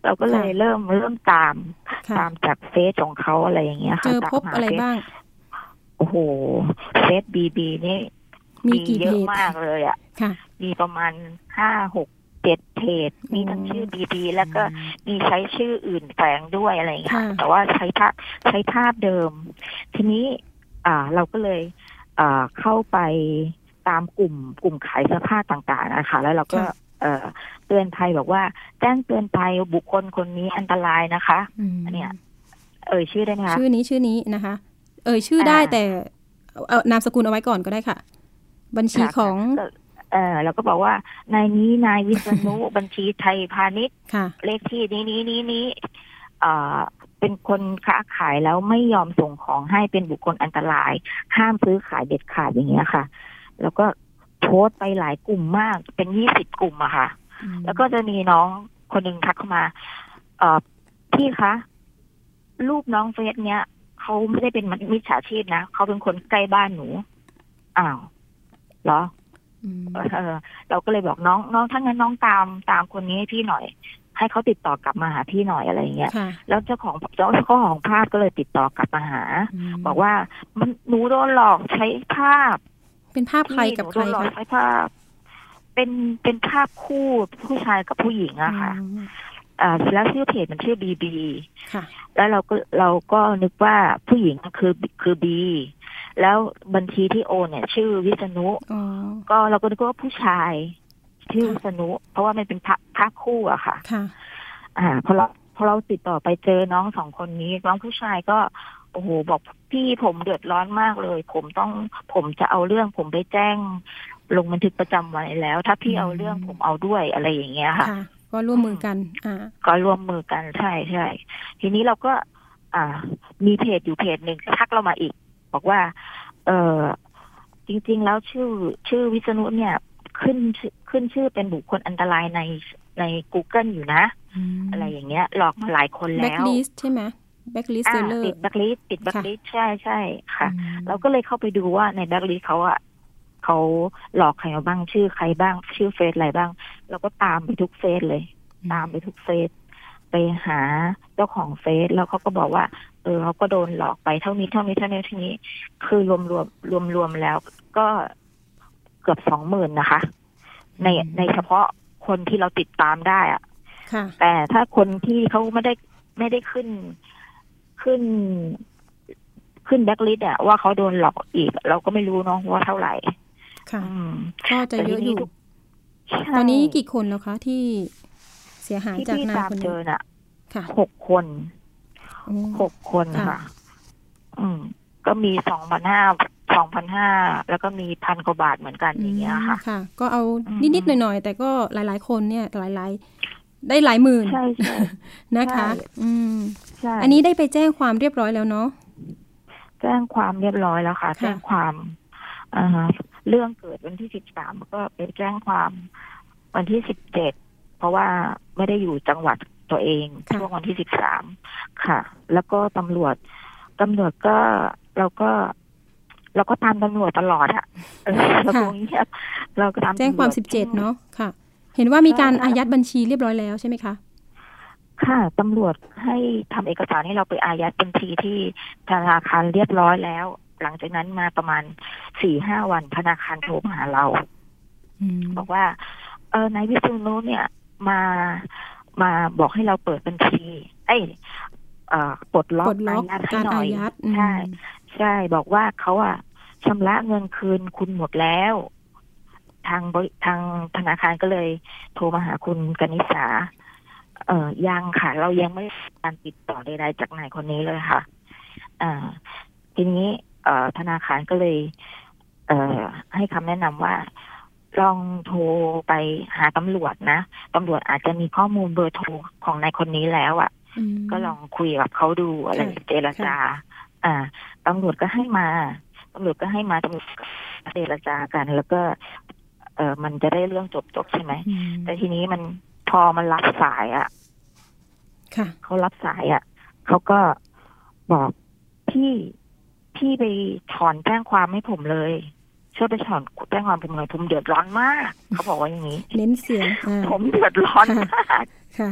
[0.03, 1.55] เราก็เลยค่ะเริ่มเริ่มตาม
[1.89, 4.97] ค่ะตามจากเฟซของเขาอะไรอย่างเงี้ยเจค่ะอตามพบหาอะไรเฟซบ้าง
[5.97, 6.15] โอ้โห
[7.01, 7.99] เฟซบีบีนี่
[8.67, 10.31] มีกี่เยอะเพจมากเลยอะค่ะ
[10.63, 11.11] มีประมาณ
[11.57, 12.07] ห้าหก
[12.45, 14.61] เจ็ดเพจมีทั้งอืมชื่อบีบีแล้วก็
[15.07, 18.13] มีใช้ชื่ออื่นแฝงด้วยอะไรอย่างเงี้ยค่ะแต่ว่าใช้ภาพ
[18.49, 19.31] ใช้ภาพเดิม
[19.95, 20.25] ทีนี้
[20.85, 21.61] อ่าเราก็เลย
[22.19, 22.97] อ่าเข้าไป
[23.87, 27.23] ตามกลุ่มกลุ่มขายเสื้อผ้าต่างๆนะคะแล้วเราก็ค่ะเอ่อ
[27.67, 28.41] เตือนภัยบอกว่า
[28.79, 32.11] แจ้งเตือนภัยบุคคลคนนี้อันตรายนะคะอืมเนี่ย
[32.87, 34.53] เอ่ยชื่อได้ไหมคะชื่อนี้ชื่อนี้นะคะ
[35.05, 35.81] เอ่ยชื่อได้อ่าแต่
[36.53, 37.97] เอาเอานามสกุลเอาไว้ก่อนก็ได้ค่ะ
[38.77, 39.65] บัญชีค่ะของก็
[40.15, 40.93] เออเราก็บอกว่า
[41.33, 45.65] นายนี้นายวิษณุบัญชีไทยพาณิชย์ค่ะเลขที่นี้นี้นี้นี้
[46.41, 46.77] เอ่อ
[47.19, 50.93] เป็นคนค้าขายแล้วไม่ยอมส่งของให้เป็นบุคคลอันตราย
[51.37, 53.03] ห้ามซื้อขายเด็ดขาดอย่างเงี้ยค่ะ
[53.61, 53.85] แล้วก็
[54.41, 57.07] โพสต์ไปหลายกลุ่มมากเป็นยี่สิบกลุ่มอะค่ะ
[57.65, 58.47] แล้วก็จะมีน้อง
[58.93, 59.63] คนหนึ่งทักเข้ามา
[60.39, 60.59] เอ่อ
[61.13, 61.53] พี่คะ
[62.69, 63.61] รูปน้องเฟซเนี้ย
[64.01, 66.87] เขาไม่ได้เป็นมิจฉาชีพนะเขาเป็นคนใกล้บ้านหนู
[67.77, 67.99] อ้าว
[68.85, 69.14] เหรออืม
[70.15, 70.35] เออ
[70.69, 73.65] เราก็เลยบอกน้องน้องถ้างั้นน้องตามตามคนนี้ให้พี่หน่อย
[74.17, 79.23] ให้เขาติดต่อกลับมาหาพี่หน่อยอะไรอย่างเงี้ยค่ะแล้วเจ้าของเจ้าของภาพก็เลยติดต่อกลับมาหา
[79.75, 80.13] มบอกว่า
[80.59, 82.55] มันหนูโดนหลอกใช้ภาพ
[83.13, 84.87] เป็นภาพใครกับหนูใคโดรนหลอกคะใช้ภาพ
[85.75, 85.89] เป็น
[86.23, 87.09] เป็นภาพคู่
[87.43, 89.05] ผู้ชายกับผู้หญิงอะค่ะอืม
[89.61, 91.15] อ่าแล้วชื่อเพจมันชื่อบีบี
[91.73, 91.83] ค่ะ
[92.15, 93.75] แล้วเราก็เราก็นึกว่า
[94.07, 95.39] ผู้หญิงคือคือบี
[96.21, 96.37] แล้ว
[96.75, 98.81] บัญชีที่โอนเนี่ย ชื่อวิษณุอ๋อ
[99.29, 100.53] ก็เราก็นึกว่าผู้ชาย
[101.31, 104.03] ชื่อค่ะวิษณุเพราะว่ามันเป็นภาพภาพคู่อะค่ะ ค่ะ
[104.79, 108.37] อ่าพอเราพอเราติดต่อไปเจอน้องสองคนนี้น้องผู้ชายก็
[108.91, 109.41] โอ้โหบอก
[109.71, 111.71] พี่ผมเดือดร้อนมากเลย ผมต้อง
[112.13, 113.55] ผมจะเอาเรื่องผมไปแจ้ง
[114.35, 121.05] ลงบันทึกประจำวันไว้แล้ว ถ้าพี่อืมเอาเรื่องผมเอาด้วยอะไรอย่างเงี้ยค่ะค่ะ ก็ร่วมมือกัน อ่า ก็ร่วมมือกันใช่ใช่
[121.59, 122.11] ทีนี้เราก็
[122.75, 122.95] อ่า
[123.45, 125.13] มีเพจอยู่เพจหนึ่งทักเรามาอีก
[125.55, 125.79] บอกว่า
[126.45, 126.81] เออ
[127.67, 128.49] จริง ๆ แล้วชื่อ
[128.89, 129.73] ชื่อวิษณุเนี่ย
[130.21, 132.41] ขึ้นชื่อขึ้นชื่อเป็นบุคคลอันตรายใน
[132.99, 134.03] ใน Google อยู่นะ
[134.71, 137.01] อะไรอย่างเงี้ย หลอกมาหลายคนแล้วลิสใช่ไหม
[137.51, 139.99] blacklist seller อ่า ติดแบ็กลิสติดแบ็กลิสใช่ใช่
[140.35, 142.79] ค่ะอืมเราก็เลยเข้าไปดูว่าในแบ็กลิสเขาอะ
[143.45, 143.57] เขา
[144.17, 146.49] หลอกใครมาบ้างชื่อใครบ้าง ชื่อ Face อะไรบ้าง
[146.89, 148.23] เราก็ตามไปทุก Face เลย
[148.71, 149.49] ตามไปทุก Face
[150.09, 150.59] ไปหา
[151.15, 152.65] เจ้าของ Face แล้วเขาก็บอกว่า
[153.05, 155.33] เออเขาก็โดนหลอกไปเท่านี้เท่านี้เท่านี้เท่านี้
[155.85, 157.37] คือรวมรวมรวมรวมๆแล้ว
[157.77, 157.87] ก็
[159.01, 159.99] เกือบสองหมื่นนะคะ
[160.83, 161.65] ในในเฉพาะ
[162.07, 163.43] คนที่เราติดตามได้อะ
[163.93, 165.73] ค่ะแต่ถ้าคนที่เขาไม่ได้
[166.19, 166.67] ไม่ได้ขึ้น
[167.81, 168.01] ขึ้น
[169.67, 172.93] ขึ้นแบ็กลิสต์อะว่าเขาโดนหลอกอีก เราก็ไม่รู้เนาะว่าเท่าไหร่
[173.71, 174.13] ค่ะอืม
[174.49, 175.29] ก็จะเยอะอยู่แต่ทีนี้ทุก
[176.37, 177.63] ตอนนี้กี่คนแล้วคะที่
[178.63, 180.01] เสียหายที่จากพี่นายตามคนเจนี้อน่ะ
[180.53, 181.25] ค่ะหกคน
[181.63, 181.64] โอ้
[182.61, 183.39] หกคนค่ะค่ะ
[184.39, 184.59] อืม
[185.05, 186.01] ก็มีสองพันห้า
[186.55, 187.09] สองพันห้า
[187.49, 194.75] แล้วก็มีพันกว่าบาทเหมือนกันอย่างเงี้ยค่ะ ค่ะ ก็เอาอืมนิดๆหน่อยๆ แต่ก็หลายๆคนเนี่ยหลายๆ ได้หลายหมื่นใช่ใช่
[195.37, 196.35] นะคะใช่อืม
[196.81, 198.67] ใช่อันนี้ได้ไปแจ้งความเรียบร้อยแล้วเนาะ
[199.81, 201.73] แจ้งความเรียบร้อยแล้วค่ะค่ะแจ้งความ
[202.57, 202.87] อ่าฮะ
[203.29, 205.71] เรื่องเกิดวันที่สิบสามก็ไปแจ้งความ
[206.55, 207.33] วันที่สิบเจ็ด
[207.77, 208.07] เพราะว่า
[208.55, 209.37] ไม่ได้อยู่จังหวัด
[209.71, 211.23] ตัวเองช่วงวันที่สิบสาม
[211.85, 211.99] ค่ะ
[212.33, 213.15] แล้วก็ตำรวจ
[213.81, 214.37] ตำรวจก็
[214.97, 215.29] เราก็
[216.35, 217.65] เราก็ตามตำรวจตลอดอะ
[218.05, 219.07] เออเราคงเงียบ
[219.59, 221.29] เราก็ตามแจ้งความตำรจสิบเจ็ดเนาะค่ะ
[221.75, 223.93] เห็นว่ามีการใช่อายัดบัญชีเรียบร้อยแล้วใช่ไหมคะ
[225.05, 226.17] ค่ะตำรวจให้
[226.53, 228.37] ทำเอกสารให้เราไปอายัดบัญชีที่
[228.89, 230.25] ธนาคารเรียบร้อยแล้ว
[230.61, 231.63] หลังจากนั้นมาประมาณ
[232.21, 234.05] สี่ห้าวันธนาคารโทรมาหาเรา
[235.01, 235.63] อืมบอกว่า
[236.31, 237.45] เออนายวิษณุเนี่ย
[237.89, 237.99] มา
[239.01, 240.43] มาบอกให้เราเปิดบัญชี
[240.87, 241.03] เอ้ย
[241.89, 244.31] เอ่อปลดล็อกปลดล็อกอายัดให้การหน่อาอยยัดอืมใช่
[244.97, 246.17] ใช่บอกว่าเขาอะ
[246.65, 248.53] ชำระเงินคืนคุณหมดแล้ว
[249.67, 250.39] ทางบริทาง
[250.77, 251.49] ธนาคารก็เลย
[251.93, 253.25] โทรมาหาคุณกนิษา
[254.27, 255.71] เอ่อยังค่ะ เรายังไม่ได้
[256.03, 258.01] การติดต่อใดๆจากนายคนนี้เลยค่ะ
[258.81, 259.05] อ่า
[259.75, 260.07] ทีนี้
[260.43, 261.57] เอ่อธนาคารก็เลย
[262.47, 262.81] เอ่อ
[263.15, 263.95] ให้คำแนะนำว่า
[264.81, 265.39] ลองโทร
[265.87, 265.93] ไป
[266.37, 267.19] หาตำรวจนะ
[267.55, 269.07] ตำรวจอาจจะมีข้อมูลเบอร์โทร
[269.45, 273.35] ของนายคนนี้แล้วอะ่ะอืมก็ลองคุยกับเขาดูอะไรค่ะเจรจา
[274.05, 274.13] อ่า
[274.67, 275.47] ตำรวจก็ให้มา
[276.13, 277.25] ตำรวจก็ให้มาตำรวจก็
[277.73, 278.81] เจรจากัน แล้วก็
[279.75, 282.41] เออมันจะได้เรื่องจบจบๆใช่ไหมอืมแต่ทีนี้มัน
[282.89, 284.07] พอมันรับสายอะ่ะ
[285.35, 286.41] ค่ะเขารับสายอะ่ะ
[286.87, 287.19] เขาก็
[288.11, 288.29] บอก
[288.89, 289.11] พี่
[289.97, 290.23] พี่ไป
[290.73, 292.13] ถอนแจ้งความให้ผมเลย
[292.75, 298.43] ช่วยไปถอนแจ้งความผมหน่อยผมเดือดร้อนมาก เขาบอกว่าอย่างนี้ เน้นเสียงอ่าผมเดือดร้อนมาก
[298.79, 298.91] ค่ะ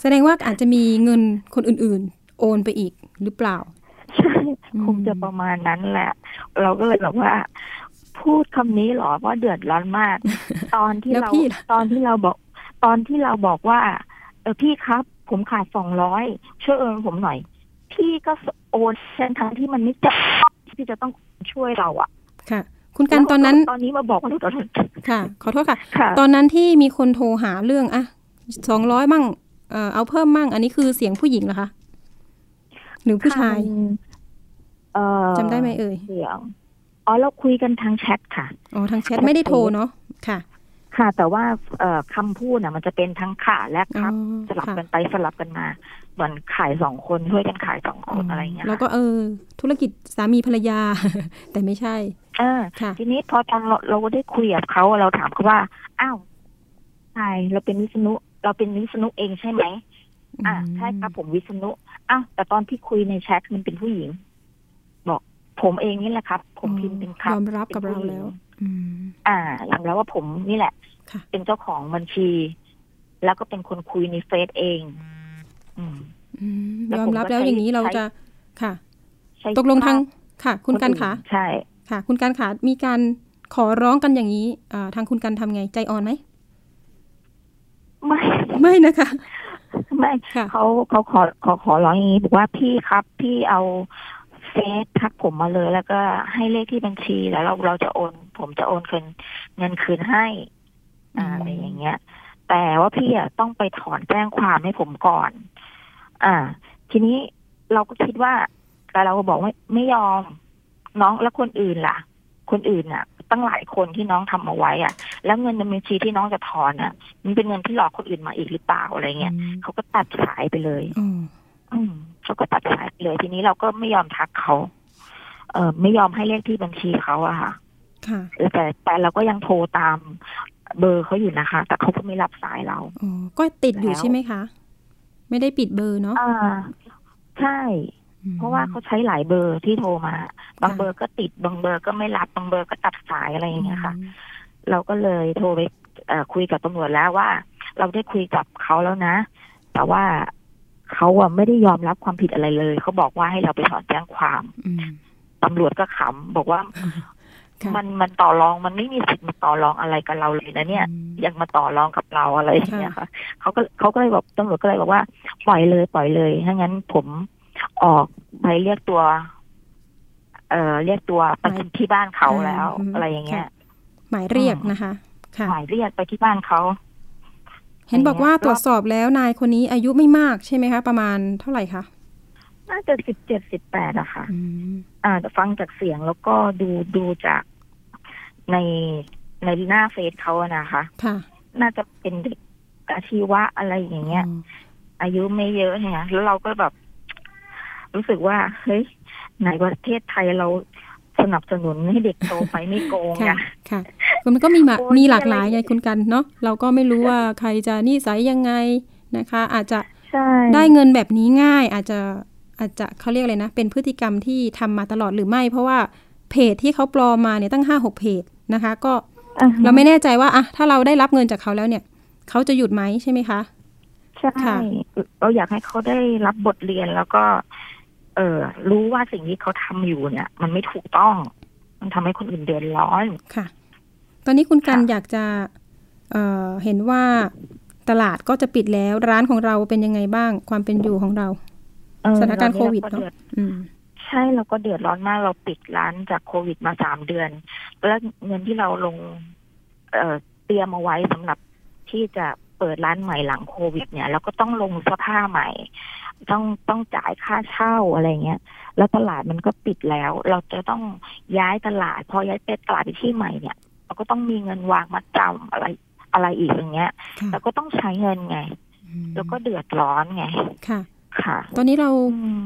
[0.00, 1.22] แสดงว่าอาจจะมีเงิน
[1.54, 3.56] คนอื่นๆ โอนไปอีกหรือเปล่า
[4.16, 4.32] ใช่
[4.74, 6.10] อืมคงจะประมาณนั้นแหละ
[6.62, 7.32] เราก็เลยแบบว่า
[8.18, 10.18] พูดคำนี้เหรอว่าเดือดร้อนมาก
[10.76, 12.36] ตอนที่แล้วเราพี่ล่ะตอนที่เราบอก
[12.84, 13.80] ตอนที่เราบอกว่า
[14.42, 16.24] เออพี่ครับ ผมขาดสองร้อย
[16.64, 17.38] ช่วยโอนผมหน่อย
[17.92, 18.32] พี่ก็
[18.72, 21.12] โอนเส้นทางที่มันไม่จำที่จะต้อง
[21.52, 22.10] ช่วยเราอะ
[22.50, 22.62] ค่ะ
[22.96, 24.52] คุณกันตอนนั้นแล้วตอนนี้มาบอกว่าเราโดน
[25.08, 28.02] ค่ะ ขอโทษค่ะค่ะ ตอนนั้นที่มีคนโทรหาเรื่องอะ
[28.68, 29.24] สองร้อยมั่ง
[29.70, 31.68] เอ่อเอาเพิ่มมั่ง อันนี้คือเสียงผู้หญิงเหรอคะ
[33.04, 33.92] หรือผู้ชายค่ะมัน
[34.94, 36.38] เอ่อจำได้ไหมเอ่ยเสียง
[37.06, 39.88] อ๋อเราคุยกันทางแชทค่ะ อ๋อทางแชทไม่ได้โทรเนาะ
[40.28, 40.38] ค่ะ
[40.98, 41.44] ค่ะ แต่ว่า
[41.80, 44.14] เอ่อคำพูดน่ะมันจะเป็นทั้งค่ะและคอ๋อรับ
[44.48, 45.66] สลับค่ะกันไปสลับกันมา
[46.14, 49.16] เหมือนขายสองคนช่วยกันขายสองคนอะไรอย่างเงี้ยแล้วก็เออ
[49.60, 50.80] ธุรกิจสามีภรรยา
[51.52, 51.96] แต่ไม่ใช่
[52.38, 55.58] เออค่ะทีนี้พอตอนเราเราได้คุยกับเขาเราถามเขาว่า
[56.00, 56.16] อ้าว
[57.14, 58.12] ใช่เราเป็นวิษณุ
[58.44, 59.62] เราเป็นวิษณุเองใช่ไหม
[60.46, 61.70] อ่าใช่ครับผมวิษณุ
[62.10, 64.10] อ้าวแต่ตอนที่คุยในแชทมันเป็นผู้หญิง
[65.08, 65.20] บอก
[65.62, 68.26] ผมเองนี่แหละครับ ผมพิมพ์เป็นครับยอมรับกับป็นเราผู้หญิงแล้ว
[68.60, 69.38] อืมอ่า
[69.70, 70.72] ยอมรับว่าผมนี่แหละ
[71.10, 72.28] ค่ะเป็นเจ้าของบัญชี
[73.24, 74.80] แล้วก็เป็นคนคุยในเฟซเอง
[75.78, 75.96] อืม
[76.40, 78.04] อืมแล้วยอผมมรับก็แล้วใช้อย่างนี้เราใช้จะ
[78.62, 78.72] ค่ะ
[79.40, 81.46] ใช้ตกลงทางภาพค่ะ คุณกันอื่คะใช่
[81.90, 83.00] ค่ะ คุณกันขามีการ
[83.54, 86.12] ขอร้องกันอย่างนี้อ่าทางคุณกันทำไงใจอ่อนไหม
[88.06, 88.20] ไม่
[88.60, 89.08] ไม่นะคะ
[89.98, 93.60] ไม่ค่ะเขาเขาขอขอขอร้องอย่างนี้บอกว่าพี่ครับ พี่เอา
[94.54, 96.00] เฟซทักผมมาเลย แล้วก็
[96.34, 99.04] ให้เลขที่บัญชีแล้วเราเราจะโอน ผมจะโอนคืน
[99.58, 100.26] เงินคืนให้
[101.18, 101.96] อ่าอืมอะไรอย่างเงี้ย
[102.48, 105.30] แต่ว่าพี่อะต้องไปถอนแจ้งความให้ผมก่อน
[106.24, 106.34] อ่า
[106.90, 107.16] ทีนี้
[107.72, 108.34] เราก็คิดว่า
[108.92, 110.22] แต่เราก็บอกว่าไม่ยอม
[111.00, 111.98] น้องแล้วคนอื่นล่ะ
[112.50, 114.94] คนอื่นน่ะ ตั้งหลายคนที่น้องทำเอาไว้อะ
[115.24, 116.92] แล้วเงินในบัญชีที่น้องจะถอนอะ
[117.24, 121.20] มันเป็นเงินที่หลอกคนอื่นมาอีกหรือเปล่าอะไรเงี้ยอืมเขาก็ตัดสายไปเลยอ๋อ
[121.72, 121.92] อืม
[122.24, 124.54] เขาก็ตัดสายไป เลยทีนี้เราก็ไม่ยอมทักเขา
[125.52, 127.52] เออไม่ยอมให้เลขที่บัญชีเขาอะค่ะ
[128.08, 128.20] ค่ะ
[128.52, 129.96] แต่แต่เราก็ยังโทรตาม
[130.78, 134.40] เบอร์เขาอยู่นะคะ แต่เขาก็ไม่รับสายเราอ๋อก็ติดอยู่แล้วใช่ไหมคะ
[135.30, 136.58] ไม่ได้ปิดเบอร์เนาะอ่า
[137.40, 137.58] ใช่
[138.24, 140.14] อืมเพราะว่าเขาใช้หลายเบอร์ที่โทรมา
[140.62, 144.10] บางค่ะเบอร์ก็ติด บางเบอร์ก็ไม่รับ บางเบอร์ก็ตัดสายอะไรอย่างเงี้ยค่ะอืม
[144.70, 145.60] เราก็เลยโทรไป
[146.08, 147.28] เอ่อคุยกับตำรวจแล้วว่า
[147.78, 149.14] เราได้คุยกับเขาแล้วนะ
[149.72, 150.02] แต่ว่า
[150.94, 154.78] เขาอะไม่ได้ยอมรับความผิดอะไรเลย เขาบอกว่าให้เราไปถอนแจ้งความอืม
[155.44, 156.60] ตำรวจก็ขำบอกว่า
[157.62, 163.06] ค่ะมันมันต่อรองมันไม่มีสิทธิ์มาต่อรองอะไรกับเราเลยนะเนี่ยอืมยังมาต่อรองกับเราอะไรอย่างเงี้ยค่ะค่ะ
[163.40, 165.00] เขาก็เขาก็เลยบอกตำรวจก็เลยบอกว่า
[165.46, 167.06] ปล่อยเลย ปล่อยเลยถ้างั้นผม
[167.84, 168.06] ออก
[168.42, 169.00] ไปเรียกตัว
[170.50, 173.50] เอ่อเรียกตัวไปที่บ้านเขาแล้วอืมอะไรอย่างเงี้ยค่ะ
[174.10, 174.92] หมายเรียกอืมนะคะ
[175.36, 176.60] ค่ะหมายเรียกไปที่บ้านเขา
[177.88, 181.82] เห็นบอกว่าอย่างเงี้ยตรวจสอบแล้วนายคนนี้อายุไม่มากใช่ไหมคะ ประมาณเท่าไหร่คะ
[182.70, 184.38] น่าจะสิบเจ็ดสิบแปดอะค่ะอื
[184.72, 187.42] มอ่าแต่ฟังจากเสียงแล้วก็ดูดูจาก
[188.52, 188.56] ใน
[189.44, 191.16] ในหน้าเฟซเขาอะนะคะ ค่ะ
[191.60, 192.38] น่าจะเป็นเด็ก
[192.90, 194.40] อาชีวะอะไรอย่างเงี้ยอ๋อ
[195.02, 196.72] อายุไม่เยอะเนี่ยแล้วเราก็แบบ
[197.94, 198.82] รู้สึกว่า เฮ้ย
[199.44, 200.48] ในประเทศไทยเรา
[201.24, 203.38] สนับสนุนให้เด็กโตไปไม่โกงค่ะอะ
[203.70, 203.80] ค่ะ
[204.34, 208.52] มันก็มีมาโอ้ยมีหลากหลายอะไรไงคุณกันเนาะเราก็ไม่รู้ว่าใครจะนิสัยยังไง
[209.16, 209.78] นะคะ อาจจะ
[210.10, 211.98] ใช่ได้เงินแบบนี้ง่าย อาจจะ
[212.60, 215.78] อาจจะเขาเรียกอะไรนะ เป็นพฤติกรรมที่ทำมาตลอดหรือไม่ เพราะว่า
[216.30, 218.22] เพจที่เขาปลอมมาเนี่ยตั้งห้าหกเพจ
[218.54, 218.92] นะคะ ก็
[219.40, 221.82] อ่าฮะเราไม่แน่ใจว่าอะถ้าเราได้รับเงินจากเขาแล้วเนี่ย
[222.30, 223.40] เขาจะหยุดไหมใช่ไหมคะ
[224.18, 224.56] ใช่ค่ะ
[225.20, 227.22] เราอยากให้เขาได้รับบทเรียนแล้วก็
[228.16, 228.38] เออ
[228.70, 231.14] รู้ว่าสิ่งที่เขาทำอยู่เนี่ย มันไม่ถูกต้อง
[231.80, 233.46] มันทำให้คนอื่นเดือดร้อนค่ะ
[234.24, 235.24] ตอนนี้คุณกันค่ะอยากจะ
[236.12, 237.02] เอ่อเห็นว่า
[237.90, 241.28] ตลาดก็จะปิดแล้วร้านของเราเป็นยังไงบ้าง ความเป็นอยู่ของเรา
[242.02, 243.54] เออสถานการณ์โควิดเรเนาะเดืออืม
[244.06, 247.30] ใช่เราก็เดือดร้อนมากเราปิดร้านจากโควิดมาสามเดือน
[247.86, 248.96] แล้วเงินที่เราลง
[249.92, 250.14] เอ่อ
[250.46, 251.38] เตรียมเอาไว้สำหรับ
[251.90, 252.26] ที่จะ
[252.58, 255.48] เปิดร้านใหม่หลังโควิด เนี่ยเราก็ต้องลงเสื้อผ้าใหม่
[256.30, 258.40] ต้องต้องจ่ายค่าเช่าอะไรเงี้ย
[258.76, 260.82] แล้วตลาดมันก็ปิดแล้ว เราจะต้อง
[261.38, 265.66] ย้ายตลาด พอย้ายไปตลาดไปที่ใหม่เนี่ย เราก็ต้องมีเงินวางมัดจำอะไร
[266.12, 268.38] อะไรอีกอย่างเงี้ยค่ะเราก็ต้องใช้เงินไง
[268.88, 270.24] อืมแล้วก็เดือดร้อนไง
[270.68, 270.80] ค่ะ
[271.22, 272.42] ค่ะ ตอนนี้เราอืม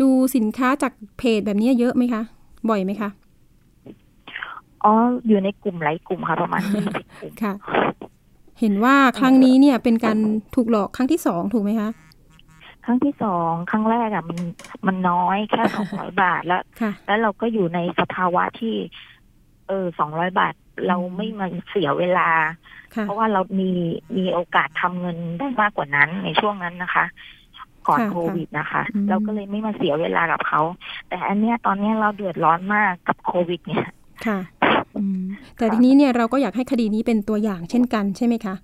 [0.00, 2.22] ดูสินค้าจากเพจแบบนี้เยอะไหมคะ
[2.70, 3.10] บ่อยไหมคะ
[4.84, 4.92] อ๋อ
[5.28, 7.52] อยู่ในกลุ่มหลายกลุ่มค่ะประมาณยี่สิบกลุ่มค่ะ
[8.60, 10.18] เห็นว่าครั้งนี้เนี่ยเป็นการ
[10.54, 11.88] ถูกหลอกครั้งที่สองถูกไหมคะ
[12.84, 14.38] ครั้งที่สองครั้งแรกอะมัน
[14.86, 18.74] มันน้อยแค่สองร้อยบาทแล้วค่ะแล้วเราก็อยู่ในสภาวะที่
[19.68, 20.54] เออสองร้อยบาท
[20.88, 22.28] เราไม่มาเสียเวลา
[22.94, 23.70] ค่ะเพราะว่าเรามี
[24.16, 27.04] มีโอกาสทำเงินได้มากกว่านั้นในช่วงนั้นนะคะ
[27.88, 30.60] ก่อนค่ะโควิดนะคะอืมเราก็เลยไม่มาเสียเวลากับเขา
[31.08, 33.86] แต่อันเนี้ยตอนเนี้ยเราเดือดร้อนมากกับโควิด เนี่ย
[34.26, 34.38] ค่ะ
[34.96, 35.22] อืม
[35.58, 38.54] แต่ทีนี้เนี่ยเราก็อยากให้คดีนี้เป็นตัวอย่างเช่นกันใช่ไหมคะ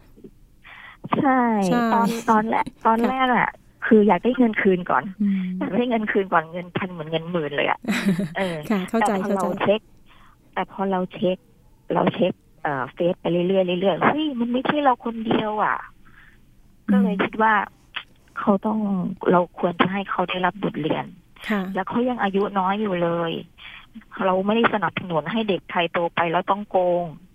[1.18, 3.50] ใช่ใช่ตอนตอนแรกตอนค่ะแรกอะ
[3.86, 7.78] คืออยากได้เงินคืนก่อนอืมอยากได้เงินคืนก่อนเงินพันเหมือนเงินหมื่นเลยอะ
[8.36, 9.80] เออค่ะเข้าใจแต่พอเข้าใจเราเช็ค
[10.52, 11.36] แต่พอเราเช็ค
[11.94, 15.78] เราเช็คเอ่อเฟซไปเรื่อยๆเรื่อยๆเฮ้ยมันไม่ใช่เราคนเดียวอะ
[16.90, 17.54] ก็เลยคิดว่า
[18.38, 18.78] เขาต้อง
[19.30, 21.04] เราควรจะให้เขาได้รับบทเรียน
[21.48, 23.32] ค่ะแล้วเขายังอายุน้อยอยู่เลย
[24.24, 27.25] เราไม่ได้สนับสนุนให้เด็กไทยโตไปแล้วต้องโกงอืมเออ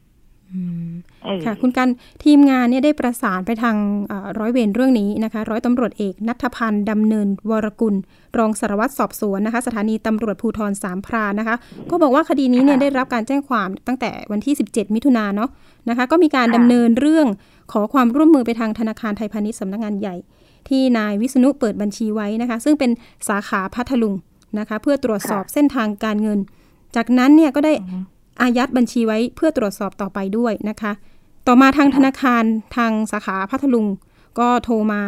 [1.45, 1.89] ค่ะ คุณกัน
[2.23, 3.75] ทีมงานเนี่ยได้ประสานไปทาง
[4.07, 7.95] เอ่อร้อยเวรเรื่องนี้นะคะ ร้อยตำรวจเอกนัทพันธ์ดำเนินวรกุล
[8.37, 11.55] รองสารวัตรสอบสวนนะคะ สถานีตำรวจภูธรสามพรานนะคะ
[11.89, 15.49] ก็บอกว่าคดีนี้เนี่ยได้รับการแจ้งความตั้งแต่วันที่ 17 มิถุนายนเนาะ
[15.89, 17.27] นะคะ ก็มีการดำเนินเรื่อง
[17.71, 20.15] ขอความร่วมมือไปทางธนาคารไทยพาณิชย์สำนักงานใหญ่
[20.69, 22.91] ที่นายวิษณุเปิดบัญชีไว้นะคะ ซึ่งเป็น
[23.27, 24.13] สาขาพัทลุง
[24.59, 26.39] นะคะ เพื่อตรวจสอบเส้นทางการเงิน
[26.95, 27.73] จากนั้นเนี่ยก็ได้
[28.39, 30.91] อือฮึอายัดบัญชีไว้เพื่อตรวจสอบต่อไปด้วยนะคะ
[31.47, 32.43] ต่อมาทางธนาคาร
[32.77, 33.87] ทางสาขาพัทลุง
[34.39, 35.01] ก็โทรมา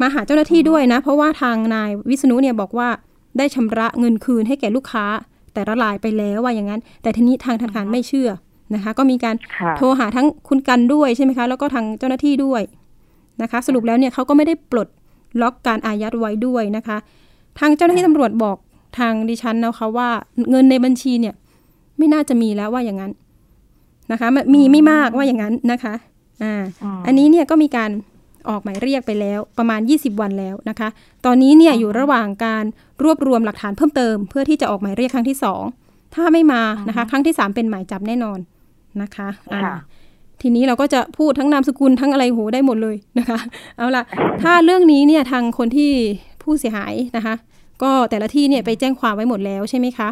[0.00, 2.88] มาหาเจ้าหน้าที่ด้วยนะ เพราะว่าทางนายวิษณุเนี่ยบอกว่า
[3.38, 5.04] ได้ชำระเงินคืนให้แก่ลูกค้า
[5.54, 8.30] แต่ละรายไปแล้วว่าอย่างนั้น แต่ทีนี้ทางธนาคารไม่เชื่อ
[8.74, 12.62] นะคะ ก็มีการค่ะโทรหาทั้งคุณกันด้วยใช่ไหมคะ แล้วก็ทางเจ้าหน้าที่ด้วย
[13.42, 14.88] นะคะ สรุปแล้วเนี่ยเขาก็ไม่ได้ปลด
[15.42, 16.96] ล็อกการอายัดไว้ด้วยนะคะ
[17.58, 18.56] ทางเจ้าหน้าที่ตำรวจบอก
[18.98, 20.08] ทางดิฉันนะคะว่า
[20.50, 21.34] เงินในบัญชีเนี่ย
[21.98, 23.12] ไม่น่าจะมีแล้วว่าอย่างนั้น
[24.12, 25.94] นะคะมันมีไม่มากว่าอย่างนั้นนะคะ
[26.42, 27.90] อ่าอืมอันนี้เนี่ยก็มีการ
[28.48, 30.88] ออกหมายเรียกไปแล้วประมาณ 20 วันแล้วนะคะ
[31.26, 32.64] ตอนนี้เนี่ยอยู่ระหว่างการ
[33.04, 35.62] รวบรวมหลักฐานเพิ่มเติม เพื่อที่จะออกหมายเรียกครั้งที่สอง
[36.14, 38.38] ถ้าไม่มานะคะ ครั้งที่สามเป็นหมายจับแน่นอน
[39.02, 39.74] นะคะอ่าค่ะ
[40.40, 43.38] ทีนี้เราก็จะพูดทั้งนามสกุลทั้งอะไรโหได้หมดเลยนะคะ
[43.78, 44.02] เอาล่ะ
[44.42, 45.90] ถ้าเรื่องนี้เนี่ยทางคนที่
[46.42, 47.34] ผู้เสียหายนะคะ
[47.82, 50.08] ก็แต่ละที่เนี่ยไปแจ้งความไว้หมดแล้วใช่ไหมคะ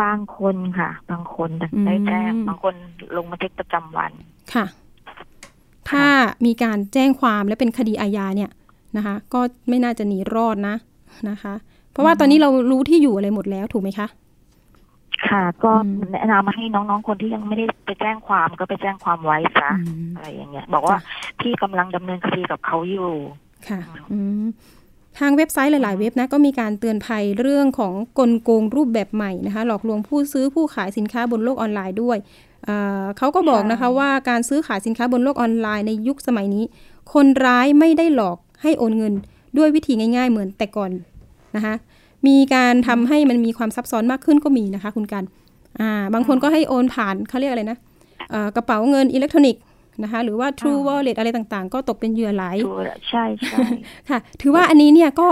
[0.00, 2.74] บางคนค่ะ บางคนอืมได้แจ้งบางคน
[3.16, 4.12] ลงบันทึกประจำวัน
[4.54, 4.66] ค่ะ
[5.90, 6.06] ถ้า
[6.46, 8.50] มีการแจ้งความและเป็นคดีอาญาเนี่ย
[8.96, 10.76] นะคะ ก็ไม่น่าจะหนีรอดนะ
[11.30, 11.54] นะคะ
[11.92, 14.08] เพราะว่าตอนนี้เรารู้ที่อยู่อะไรหมดแล้วถูกไหมคะ
[15.28, 20.98] ค่ะ ก็อืมแนะนำมาให้น้องๆคนที่ยังไม่ได้ไปแจ้งความก็ไปแจ้งความไว้ซะอืมอะไรอย่างเงี้ย บอกว่า
[21.40, 23.12] พี่กำลังดำเนินคดีกับเขาอยู่
[23.68, 23.80] ค่ะ
[24.12, 24.44] อืม
[25.18, 32.18] ทางเว็บไซต์หลาย ๆ เว็บนะก็มีการเตือนภัยเรื่องของกลโกงรูปแบบใหม่นะคะ หลอกลวงผู้ซื้อผู้ขายสินค้าบนโลกออนไลน์ด้วย
[32.64, 36.64] เอ่อเขาก็บอกนะคะว่าการซื้อขายสินค้าบนโลกออนไลน์ในยุคสมัยนี้
[37.12, 39.14] คนร้ายไม่ได้หลอกให้โอนเงิน
[39.58, 40.90] ด้วยวิธีง่าย ๆ เหมือนแต่ก่อน
[41.56, 41.74] นะคะ
[42.26, 45.24] มีการทำให้มันมีความซับซ้อนมากขึ้นก็มีนะคะ คุณกัน
[45.80, 47.78] อ่า บางคนก็ให้โอนผ่านเขาเรียกอะไรนะ
[48.30, 49.62] เอ่อกระเป๋าเงินอิเล็กทรอนิกส์
[50.02, 52.76] นะคะ หรือว่า True อ่า Wallet อะไรต่างๆ ก็ตกเป็นเหยื่อหลายถูก
[53.10, 53.66] ใช่ใช่
[54.10, 55.28] ค่ะ ถือว่าอันนี้เนี่ยก็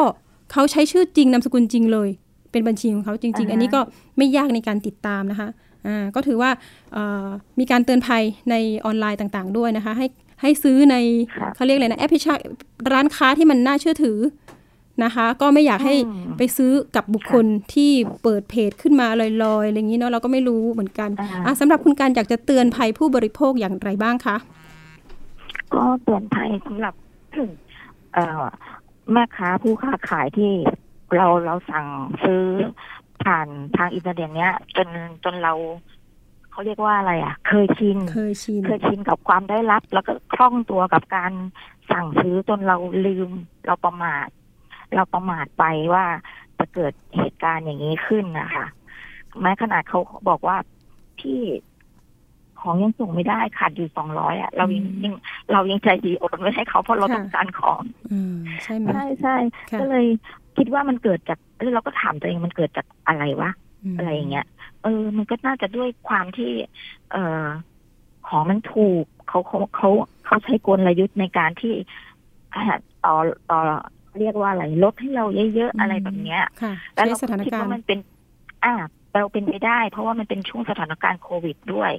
[0.53, 2.09] เขาใช้ชื่อจริงนามสกุลจริงเลย
[2.53, 3.81] เป็นบัญชีของเขาจริง ๆอ่าฮะอันนี้ก็
[4.19, 5.49] ไม่ยากในการติดตามนะคะ
[5.87, 6.51] อ่าก็ถือว่า
[6.93, 7.27] เอ่อ
[7.59, 10.07] มีการเตือนภัยในออนไลน์ต่างๆ ด้วยนะคะ ให้
[10.43, 10.97] ให้ซื้อใน
[11.37, 12.39] ค่ะเขาเรียกอะไรนะแอปพลิเคชัน
[12.93, 14.19] ร้านค้าที่มันน่าเชื่อถือ
[15.05, 17.91] นะคะ ก็ไม่อยากให้อืมไปซื้อกับบุคคลที่
[18.23, 19.31] เปิดเพจขึ้นมาลอ
[19.63, 24.37] ยๆอะไรอย่างนี้เนาะเราก็ไม่รู้เหมือนกันอ่าอะสำหรับคุณการอยากจะเตือนภัยผู้บริโภคอย่างไรบ้างคะ
[25.75, 26.95] ก็เตือนภัยสำหรับ
[28.15, 28.43] เอ่อ
[29.13, 30.53] แม่ค้าผู้ค้าขายที่
[31.17, 31.87] เราเราสั่ง
[32.25, 32.45] ซื้อ
[33.25, 34.89] ผ่านทางอินเทอร์เน็ตเนี้ย จน
[35.25, 35.55] จนเรา
[36.51, 41.33] เขาเรียกว่าอะไรอะ เคยชินเคยชินเคยชินกับความได้รับ แล้วก็คล่องตัวกับการ
[41.91, 43.29] สั่งซื้อจนเราลืม
[43.67, 44.29] เราประมาท
[44.95, 46.05] เราประมาทไปว่า
[46.59, 48.67] จะเกิดเหตุการณ์อย่างนี้ขึ้นนะคะ
[49.41, 50.57] แม้ขนาดเขาบอกว่า
[51.21, 51.43] พี่
[52.61, 55.15] ของยังส่งไม่ได้ขาดอยู่สองร้อยอะเรายังอืมยัง
[55.53, 59.37] เรายังใจดีโอนไม่ให้เขาเพราะเราค่ะต้องการของอืมใช่ไหมใช่ใช่
[59.71, 60.07] ค่ะก็เลย
[60.57, 63.51] คิดว่ามันเกิดจากเออเราก็ถามตัวเองมันเกิดจากอะไรวะ
[63.95, 64.47] มอะไรอย่างเงี้ย
[64.83, 66.51] เออ มันก็น่าจะด้วยความที่
[67.13, 67.47] เออ
[68.29, 69.91] ของมันถูกเขาเขาเขา
[70.27, 71.75] เขาใช้กลยุทธ์ในการที่
[72.55, 72.63] อ่า
[73.05, 73.15] ต่อ
[73.51, 73.61] ต่อ
[74.19, 77.99] เรียกว่าอะไรลดให้เราเยอะๆอะไรแบบเนี้ยค่ะแล้วใช้เราสถานคิดการว่าณ์มันเป็น
[78.65, 78.75] อ่า
[79.15, 81.93] เราเป็นไปได้ เพราะว่ามันเป็นช่วงสถานการณ์โควิดด้วย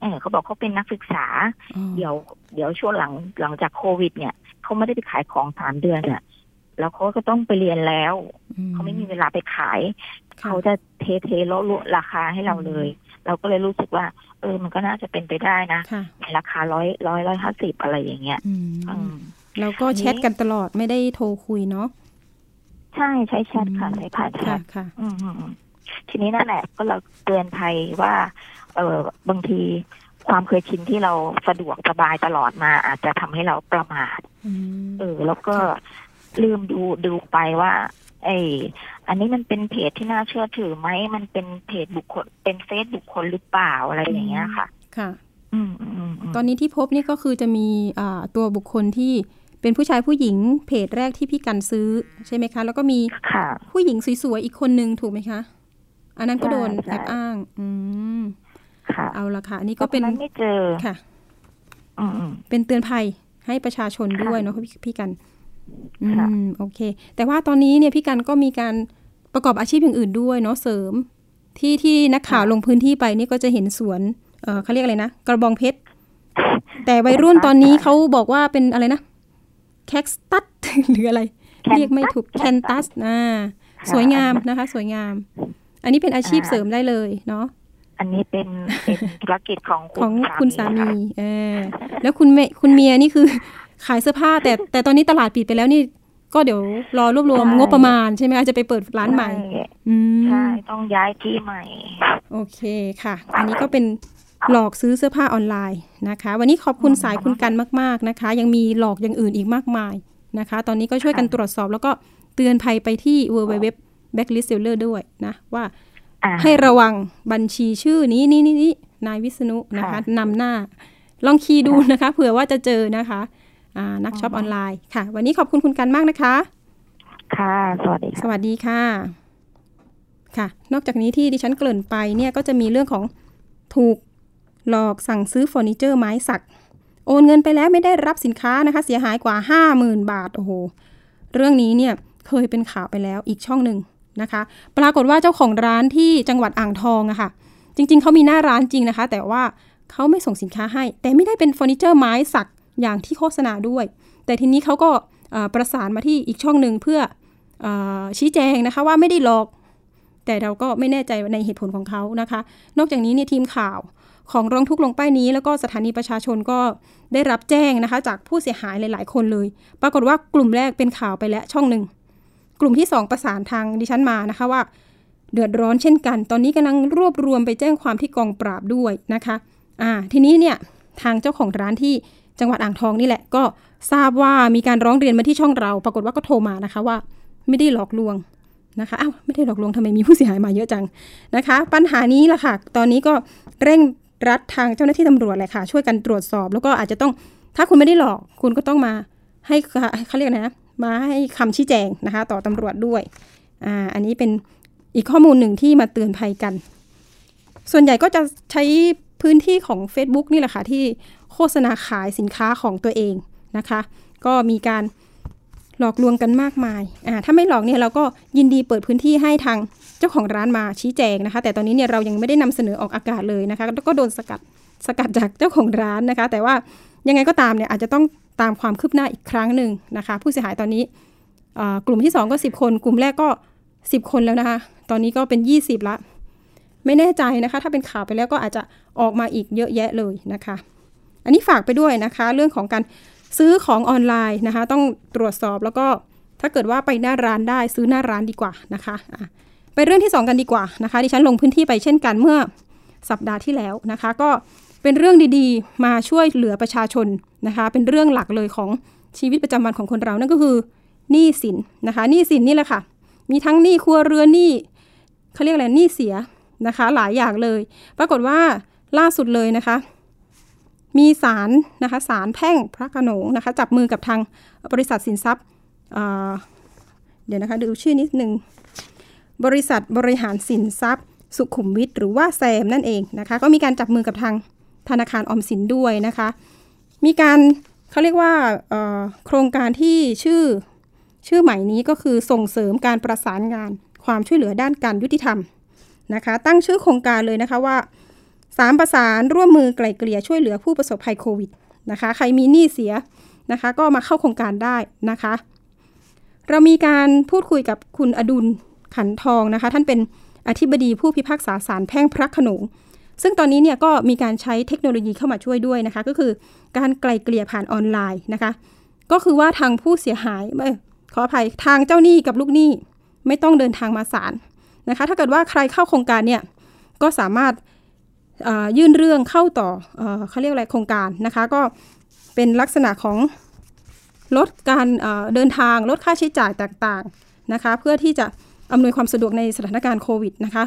[0.00, 1.26] เออเขาบอกเขาเป็นนักศึกษา
[1.76, 2.14] อ๋อเดี๋ยว
[2.54, 6.22] เดี๋ยวช่วงหลังหลังจากโควิด เนี่ยเขาไม่ได้ไปขายของสามเดือนเนี่ย
[6.78, 8.14] แล้วเขาก็ต้องไปเรียนแล้ว
[8.58, 9.80] อืเขาไม่มีเวลาไปขาย
[10.40, 12.88] ค่ะเขาจะเทเทลดลดราคาให้เราเลย
[13.26, 14.04] เราก็เลยรู้สึกว่า
[14.40, 18.54] เออ มันก็น่าจะเป็นไปได้นะค่ะในราคาร้อยร้อยร้อยห้าสิบอะไรอย่างเงี้ยอื
[18.88, 19.14] อืมม
[19.60, 21.88] แล้วก็แชทกันตลอดไม่ได้โทรคุยเนาะ
[22.94, 25.52] ใช่ใช้แชทค่ะอืมใช้ผ่านแชค่ะทค่ะอืมอืมอืม
[26.08, 28.14] ทีนี้นั่นแหละก็เราเตือนภัยว่า
[28.76, 29.60] เออบางที
[30.28, 31.12] ความเคยชินที่เรา
[31.48, 34.52] สะดวกสบายตลอดมา อาจจะทำให้เราประมาทอื
[34.84, 35.56] มเออ แล้วก็
[36.42, 37.72] ลืมดูดูไปว่า
[38.24, 38.30] ไอ
[39.08, 45.10] อันนี้มันเป็นเพจที่น่าเชื่อถือไหมมันเป็นเพจบุคคล เป็นเฟซบุคคลหรือเปล่าอะไรอย่างเงี้ยค่ะ ค่ะ
[45.54, 47.66] อืมอืมอืมอืมตอนนี้ที่พบนี่ก็คือจะมี
[48.00, 49.12] อ่าตัวบุคคลที่
[49.64, 51.88] เป็นผู้ชายผู้หญิงเพจแรกที่พี่กันซื้อ
[52.26, 53.00] ใช่ไหมคะ แล้วก็มี
[53.32, 55.40] ค่ะผู้หญิงสวยๆอีกคนนึงถูกไหมคะ
[56.18, 57.66] อันนั้นก็โดนใช่ใช่แอบอ้าง อื
[58.20, 58.22] ม
[58.94, 60.94] ค่ะ เอาละค่ะ อันนี้ก็เป็นพราะฉะนั้นไม่เจอค่ะ
[61.98, 63.04] อืมอืมเป็นเตือนภัย
[63.46, 65.10] ให้ประชาชนด้วยค่ะเนาะพี่พี่กัน
[66.02, 66.80] อืค่ะมโอเค
[67.16, 68.74] แต่ว่าตอนนี้เนี่ยพี่กันก็มีการ
[69.34, 70.92] ประกอบอาชีพอย่างอื่นด้วยเนาะเสริม
[71.58, 74.00] ที่ที่นักข่าวลงพื้นที่ไปนี่ก็จะเห็นสวน
[74.42, 75.78] เออเขาเรียกอะไรนะกระบองเพชร
[76.86, 79.00] แต่วัยรุ่นตอนนี้เขาบอกว่าเป็นอะไรนะ
[79.88, 80.44] แคคตัส
[80.90, 81.20] หรืออะไร
[81.76, 83.18] เรียกไม่ถูกแคนตัสอ่า
[83.92, 85.14] สวยงามนะคะ สวยงาม
[85.84, 87.46] อันนี้เป็นอาชีพเสริมได้เลยเนาะ
[87.98, 88.48] อันนี้เป็น
[88.84, 91.22] เป็นธุรกิจของของคุณสามีค่ะเอ
[91.54, 91.56] อ
[92.02, 93.26] แล้วคุณเมคุณเมียนี่คือ
[93.86, 95.80] ขายเสื้อผ้าแต่แต่ตอนนี้ตลาดปิดไปแล้วนี่
[96.34, 96.60] ก็เดี๋ยว
[96.98, 101.60] รอรวบรวมงบประมาณใช่ไหมคะจะไปเปิดร้านใหม่ช่อืมใช่ ต้องย้ายที่ใหม่
[102.32, 102.60] โอเค
[103.02, 103.84] ค่ะ อันนี้ก็เป็น
[104.52, 109.94] หลอกซื้อเสื้อผ้าออนไลน์นะคะ วันนี้ขอบคุณสายคุณกันมาก ๆนะคะ ยังมีหลอกอย่างอื่นอีกมากมาย
[110.38, 111.90] นะคะ ตอนนี้ก็ช่วยกันค่ะตรวจสอบแล้วก็
[112.36, 113.66] เตือนภัยไปที่ www
[114.16, 115.64] backlist seller ด้วยนะว่า
[116.24, 116.92] อ่าให้ระวัง
[117.32, 118.72] บัญชีชื่อนี้นี่นี่นี่
[119.06, 120.52] นายวิษณุนะคะค่ะนำหน้า
[121.26, 123.20] ลองคีย์ดูนะคะ เผื่อว่าจะเจอนะคะ
[123.78, 126.34] อ่านักช็อปออนไลน์ค่ะ วันนี้ขอบคุณคุณกันมากนะคะ
[127.36, 128.82] ค่ะ สวัสดีค่ะ สวัสดีค่ะ
[130.36, 133.04] ค่ะ นอกจากนี้ที่ดิฉันเกริ่นไปเนี่ยก็จะมีเรื่องของ
[133.74, 133.96] ถูก
[134.70, 136.42] หลอกสั่งซื้อเฟอร์นิเจอร์ไม้สัก
[137.06, 139.36] โอนเงินไปแล้วไม่ได้รับสินค้านะคะ เสียหายกว่า
[139.74, 140.50] 50,000 บาทโอ้โห
[141.34, 141.92] เรื่องนี้เนี่ย
[142.28, 143.78] เคยเป็นข่าวไปแล้วอีกช่องหนึ่ง
[144.22, 144.42] นะคะ
[144.78, 147.28] ปรากฏว่าเจ้าของร้านที่จังหวัดอ่างทองอะค่ะ
[147.76, 149.42] จริง ๆเขามีหน้าร้านจริงนะคะ แต่ว่า
[149.92, 152.46] เขาไม่ส่งสินค้าให้ แต่ไม่ได้เป็นเฟอร์นิเจอร์ไม้สัก
[152.80, 153.84] อย่างที่โฆษณาด้วย
[154.26, 154.90] แต่ทีนี้เขาก็
[155.54, 157.00] ประสานมาที่อีกช่องหนึ่งเพื่อ
[157.64, 157.66] อ
[158.00, 159.46] อชี้แจงนะคะว่าไม่ได้หลอก
[160.26, 162.40] แต่เราก็ไม่แน่ใจในเหตุผลของเขานะคะ
[162.78, 163.78] นอกจากนี้เนี่ยทีมข่าว
[164.32, 166.58] ของร้องทุกข์ลงป้ายนี้ แล้วก็สถานีประชาชนก็
[167.12, 169.46] ได้รับแจ้งนะคะ จากผู้เสียหายหลาย ๆ คนเลย
[169.82, 171.82] ปรากฏว่ากลุ่มแรกเป็นข่าวไปแล้วช่องหนึ่ง
[172.60, 174.60] กลุ่มที่สองประสานทางดิฉันมานะคะว่า
[175.32, 179.36] เดือดร้อนเช่นกัน ตอนนี้กำลังรวบรวมไปแจ้งความที่กองปราบด้วยนะคะ
[179.82, 180.56] อ่าทีนี้เนี่ย
[181.02, 181.94] ทางเจ้าของร้านที่
[182.40, 183.42] จังหวัดอ่างทองนี่แหละก็
[183.92, 186.96] ทราบว่ามีการร้องเรียนมาที่ช่องเรา ปรากฏว่าก็โทรมานะคะว่า
[187.48, 188.14] ไม่ได้หลอกลวง
[188.80, 190.84] นะคะอ้าวไม่ได้หลอกลวงทำไมมีผู้เสียหายมาเยอะจัง
[191.36, 193.12] นะคะ ปัญหานี้ล่ะค่ะ ตอนนี้ก็
[193.62, 193.80] เร่ง
[194.28, 197.12] รัดทางเจ้าหน้าที่ตำรวจเลยค่ะ ช่วยกันตรวจสอบ แล้วก็อาจจะต้อง
[197.56, 198.92] ถ้าคุณไม่ได้หลอก คุณก็ต้องมา
[199.48, 199.56] ให้
[200.06, 203.02] เขาเรียกอะไรนะมาให้คำชี้แจงนะคะ ต่อตำรวจด้วย
[203.64, 204.30] อ่าอันนี้เป็น
[204.96, 206.54] อีกข้อมูลหนึ่งที่มาเตือนภัยกัน
[207.72, 208.20] ส่วนใหญ่ก็จะ
[208.52, 208.62] ใช้
[209.22, 210.84] พื้นที่ของ Facebook นี่แหละค่ะ ที่
[211.32, 213.14] โฆษณาขายสินค้าของตัวเอง
[213.58, 213.80] นะคะ
[214.26, 214.82] ก็มีการ
[215.78, 218.04] หลอกลวงกันมากมายอ่าถ้าไม่หลอกเนี่ยเราก็
[218.38, 219.58] ยินดีเปิดพื้นที่ให้ทาง
[219.98, 224.40] เจ้าของร้านมาชี้แจงนะคะ แต่ตอนนี้เนี่ยเรายังไม่ได้นำเสนอออกอากาศเลยนะคะแล้วก็โดนสกัด
[224.86, 226.54] สกัดจากเจ้าของร้านนะคะ แต่ว่า
[227.08, 228.04] ยังไงก็ตามเนี่ยอาจจะต้อง
[228.40, 230.82] ตามความคืบหน้าอีกครั้งหนึ่งนะคะ ผู้เสียหายตอนนี้
[231.86, 233.28] กลุ่มที่สองก็ 10 คน กลุ่มแรกก็
[233.72, 234.58] 10 คนแล้วนะคะ
[234.90, 235.96] ตอนนี้ก็เป็น 20 ละ
[236.86, 238.62] ไม่แน่ใจนะคะ ถ้าเป็นข่าวไปแล้วก็อาจจะ
[239.00, 240.56] ออกมาอีกเยอะแยะเลยนะคะ
[241.24, 242.82] อันนี้ฝากไปด้วยนะคะ เรื่องของการ
[243.38, 244.82] ซื้อของออนไลน์นะคะ ต้อง
[245.16, 245.86] ตรวจสอบแล้วก็
[246.40, 249.28] ถ้าเกิดว่าไปหน้าร้านได้ซื้อหน้าร้านดีกว่านะคะะ
[249.74, 252.38] ไปเรื่องที่ 2 กันดีกว่านะคะ ดิฉันลงพื้นที่ไปเช่นกันเมื่อ
[253.10, 254.30] สัปดาห์ที่แล้วนะคะ ก็
[254.82, 257.06] เป็นเรื่องดีๆ มาช่วยเหลือประชาชน
[257.46, 258.70] นะคะ เป็นเรื่องหลักเลยของ
[259.18, 260.56] ชีวิตประจำวันของคนเรานั่นก็คือ
[261.10, 261.56] หนี้สิน
[261.86, 262.80] นะคะหนี้สินนี่แหละค่ะ
[263.30, 264.50] มีทั้งหนี้ครัวเรือนหนี้
[265.34, 266.14] เขาเรียกอะไรหนี้เสีย
[266.66, 267.60] นะคะ หลายอย่างเลย
[267.98, 268.38] ปรากฏว่า
[268.98, 269.76] ล่าสุดเลยนะคะ
[270.98, 271.50] มีศาล
[271.82, 274.20] นะคะศาลแพ่งพระโขนงนะคะ จับมือกับทาง
[274.72, 275.44] บริษัทสินทรัพย์
[275.94, 276.30] เอ่อ
[277.26, 278.30] เดี๋ยวนะคะดูชื่อนิดนึง
[279.44, 284.34] บริษัทบริหารสินทรัพย์ สุขุมวิทหรือว่าแซมนั่นเองนะคะ ก็มีการจับมือกับทาง
[284.88, 286.28] ธนาคารออมสินด้วยนะคะ
[287.04, 287.38] มีการ
[287.90, 288.32] เขาเรียกว่า
[289.26, 290.42] โครงการที่ชื่อ
[291.28, 293.70] ชื่อใหม่นี้ก็คือส่งเสริมการประสานงาน
[294.04, 295.38] ความช่วยเหลือด้านการยุติธรรม
[296.14, 297.76] นะคะ ตั้งชื่อโครงการเลยนะคะว่า
[298.58, 301.50] สามประสานร่วมมือไกล่เกลี่ยช่วยเหลือผู้ประสบภัยโควิด
[301.90, 302.92] นะคะใครมีหนี้เสีย
[303.52, 304.76] นะคะก็มาเข้าโครงการได้
[305.10, 305.34] นะคะ
[306.48, 308.46] เรามีการพูดคุยกับคุณอดุล
[308.96, 309.98] ขันทองนะคะ ท่านเป็น
[310.48, 312.60] อธิบดีผู้พิพากษาศาลแพ่งพระขนง
[313.22, 316.30] ซึ่งตอนนี้เนี่ยก็มีการใช้เทคโนโลยีเข้ามาช่วยด้วยนะคะ ก็คือ
[316.78, 318.50] การไกลเกลี่ยผ่านออนไลน์นะคะ
[319.12, 320.44] ก็คือว่าทางผู้เสียหาย
[321.14, 322.70] ขออภัยทางเจ้าหนี้กับลูกหนี้
[323.26, 324.32] ไม่ต้องเดินทางมาศาล
[324.88, 326.42] นะคะ ถ้าเกิดว่าใครเข้าโครงการเนี่ย
[327.02, 327.52] ก็สามารถ
[328.78, 329.68] ยื่นเรื่องเข้าต่อ
[330.28, 331.60] เขาเรียกอะไรโครงการนะคะ ก็
[332.34, 333.16] เป็นลักษณะของ
[334.36, 334.86] ลดการ
[335.34, 338.26] เดินทางลดค่าใช้จ่ายต่างๆนะคะ เพื่อที่จะ
[338.72, 340.64] อำนวยความสะดวกในสถานการณ์โควิดนะคะ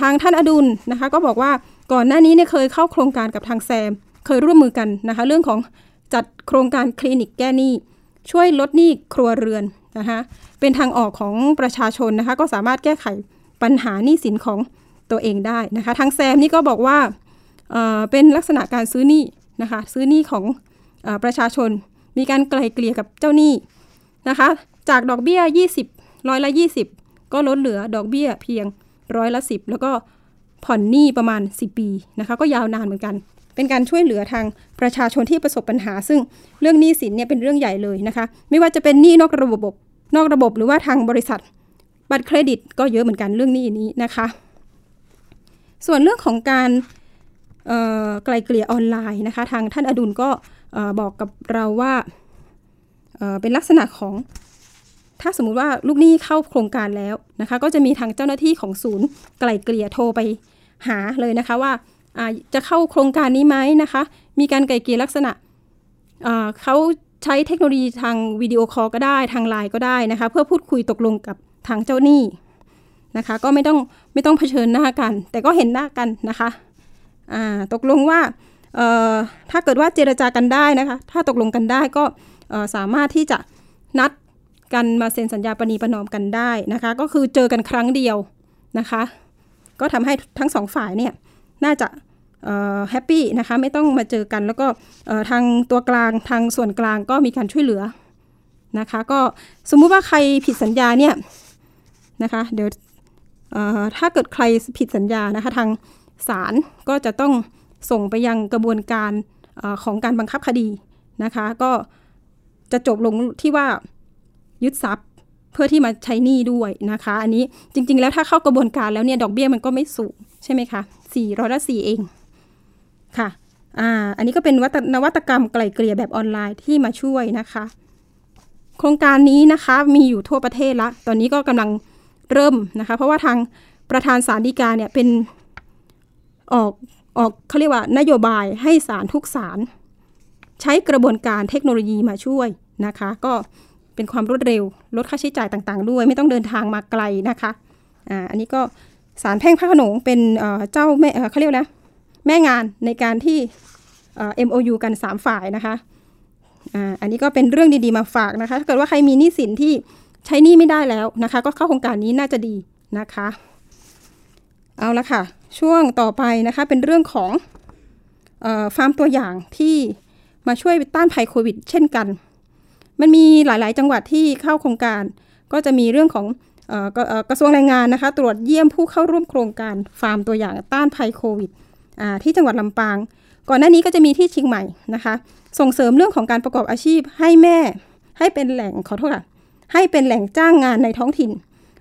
[0.00, 1.50] ทางท่านอดุลนะคะก็บอกว่า
[1.92, 3.90] ก่อนหน้านี้เนี่ยเคยเข้าโครงการกับทางแซม
[4.26, 5.58] เคยร่วมมือกันนะคะเรื่องของ
[6.14, 7.72] จัดโครงการคลินิกแก้หนี้
[8.30, 9.64] ช่วยลดหนี้ครัวเรือน
[9.98, 10.18] นะคะ
[10.60, 13.06] เป็นทางออกของประชาชนนะคะก็สามารถแก้ไข
[13.62, 14.58] ปัญหาหนี้สินของ
[15.10, 16.98] ตัวเองได้นะคะทางแซมนี่ก็บอกว่า
[17.70, 19.22] เเป็นลักษณะการซื้อหนี้
[19.62, 20.44] นะคะซื้อหนี้ของ
[21.06, 21.70] อประชาชน
[22.18, 23.52] มีการไกลเกลี่ยกับเจ้าหนี้
[24.28, 24.48] นะคะ
[24.88, 25.40] จากดอกเบี้ย
[25.78, 26.50] 20 ร้อยละ
[26.92, 28.64] 20 ก็ลดเหลือดอกเบี้ยเพียง
[29.16, 29.90] ร้อยละ 10 แล้วก็
[30.64, 31.88] ผ่อนหนี้ประมาณ 10 ปี
[32.20, 33.14] นะคะก็ยาวนานเหมือนกัน
[33.54, 34.44] เป็นการช่วยเหลือทาง
[34.80, 36.20] ประชาชนที่ประสบปัญหา ซึ่ง
[36.60, 39.74] เรื่องหนี้สินเนี่ยเป็นเรื่องใหญ่เลยนะคะ ไม่ว่าจะเป็นหนี้นอกระบบ
[40.16, 41.40] นอกระบบหรือว่าทางบริษัท
[42.10, 44.26] บัตรเครดิตก็เยอะเหมือนกันเรื่องหนี้นี้นะคะ
[45.86, 46.70] ส่วนเรื่องของการ
[48.24, 50.28] ไกลเกลี่ยออนไลน์นะคะ ทางท่านอดุลก็
[51.00, 51.92] บอกกับเราว่า
[53.40, 54.14] เป็นลักษณะของ
[55.22, 59.06] ถ้าสมมุติว่าลูกหนี้เข้าโครงการแล้วนะคะ ก็จะมีทางเจ้าหน้าที่ของศูนย์
[59.40, 60.20] ไกลเกลี่ยโทรไป
[60.86, 61.72] หาเลยนะคะว่า
[62.54, 64.02] จะเข้าโครงการนี้ไหมนะคะ
[64.40, 65.32] มีการไกลเกลี่ยลักษณะ
[66.62, 66.76] เขา
[67.24, 71.36] ใช้เทคโนโลยีทางวิดีโอคอลก็ได้ทางไลน์ก็ได้นะคะ เพื่อพูดคุยตกลงกับ
[71.68, 72.22] ทางเจ้าหนี้
[73.16, 73.78] นะคะ ก็ไม่ต้อง
[74.14, 76.48] ไม่ต้องเผชิญหน้ากัน แต่ก็เห็นหน้ากันนะคะ
[77.72, 78.20] ตกลงว่า
[79.50, 82.04] ถ้าเกิดว่าเจรจากันได้นะคะ ถ้าตกลงกันได้ก็
[82.74, 83.38] สามารถที่จะ
[83.98, 84.10] นัด
[84.74, 88.16] กันมาเซ็นสัญญาปณีประนอมกันได้นะคะ ก็คือเจอกันครั้งเดียว
[88.78, 89.02] นะคะ
[89.80, 91.12] ก็ทำให้ทั้งสองฝ่ายเนี่ย
[91.64, 91.86] น่าจะ
[92.90, 94.66] แฮปปี้นะคะไม่ต้องมาเจอกันแล้วก็
[95.30, 97.82] ทางตัวกลางทางส่วนกลางก็มีการช่วยเหลือ
[98.78, 99.20] นะคะ ก็
[99.70, 101.14] สมมุติว่าใครผิดสัญญาเนี่ย
[102.22, 102.68] นะคะเดี๋ยว
[103.96, 104.44] ถ้าเกิดใคร
[104.78, 105.68] ผิดสัญญานะคะทาง
[106.28, 106.54] ศาล
[106.88, 107.32] ก็จะต้อง
[107.90, 109.12] ส่งไปยังกระบวนการ
[109.62, 110.68] อของการบังคับคดี
[111.24, 111.70] นะคะ ก็
[112.72, 113.66] จะจบลงที่ว่า
[114.64, 115.06] ยึดทรัพย์
[115.52, 117.44] เพื่อที่มาใช้หนี้ด้วยนะคะ อันนี้
[117.74, 120.80] จริง ๆ แล้วถ้าเข้ากระบวนการแล้วเนี่ยดอกเบี้ยมันก็ไม่สูงใช่ไหมคะ
[121.14, 122.00] สี่ร้อยละสี่เอง
[123.18, 123.28] ค่ะ
[123.80, 124.54] อ่าอันนี้ก็เป็น
[124.94, 127.64] นวัตกรรมไกลเกลี่ยแบบออนไลน์ที่มาช่วยนะคะ
[128.78, 131.70] โครงการนี้นะคะมีอยู่ทั่วประเทศละ ตอนนี้ก็กำลัง
[132.32, 133.38] เริ่มนะคะ เพราะว่าทาง
[133.90, 135.08] ประธานสารดีกาเนี่ยเป็น
[136.54, 136.72] ออก
[137.18, 139.58] ออกเขาเรียกว่านโยบายให้ศาลทุกศาล
[140.62, 142.48] ใช้กระบวนการเทคโนโลยีมาช่วย
[142.86, 143.34] นะคะ ก็
[143.96, 144.62] เป็นความรวดเร็ว
[144.96, 147.50] ลดค่าใช้จ่ายต่างๆ ด้วย ไม่ต้องเดินทางมาไกลนะคะ
[148.10, 148.60] อ่าอันนี้ก็
[149.22, 150.20] ศาลแพ่งพระขนงเป็น
[150.72, 151.66] เจ้าแม่เขาเรียกนะ
[152.26, 153.38] แม่งานในการที่
[154.46, 155.74] MOU กัน 3 ฝ่ายนะคะ
[157.00, 159.72] อันนี้ก็เป็นเรื่องดีๆมาฝากนะคะถ้าเกิดว่าใครมีหนี้สินที่
[160.26, 162.54] ใช้หนี้ไม่ได้แล้วนะคะ ก็เข้าโครงการนี้น่าจะดี
[162.98, 163.28] นะคะ
[164.78, 165.22] เอาละค่ะ
[165.58, 167.30] ช่วงต่อไปนะคะเป็นเรื่องของ
[168.44, 169.76] อฟาร์มตัวอย่างที่
[170.48, 172.06] มาช่วยต้านภัยโควิด เช่นกัน
[173.02, 175.02] มันมีหลาย ๆ จังหวัดที่เข้าโครงการ
[175.52, 176.26] ก็จะมีเรื่องของ
[177.28, 181.50] กระทรวงแรงงานนะคะ ตรวจเยี่ยมผู้เข้าร่วมโครงการฟาร์มตัวอย่างต้านภัยโควิด
[182.22, 182.96] ที่จังหวัดลำปาง
[183.48, 184.62] ก่อนหน้านี้ก็จะมีที่เชียงใหม่
[184.94, 185.14] นะคะ
[185.58, 187.58] ส่งเสริมเรื่องของการประกอบอาชีพให้แม่
[188.18, 189.24] ให้เป็นแหล่งขอโทษค่ะ
[189.72, 191.30] ให้เป็นแหล่งจ้างงานในท้องถิ่น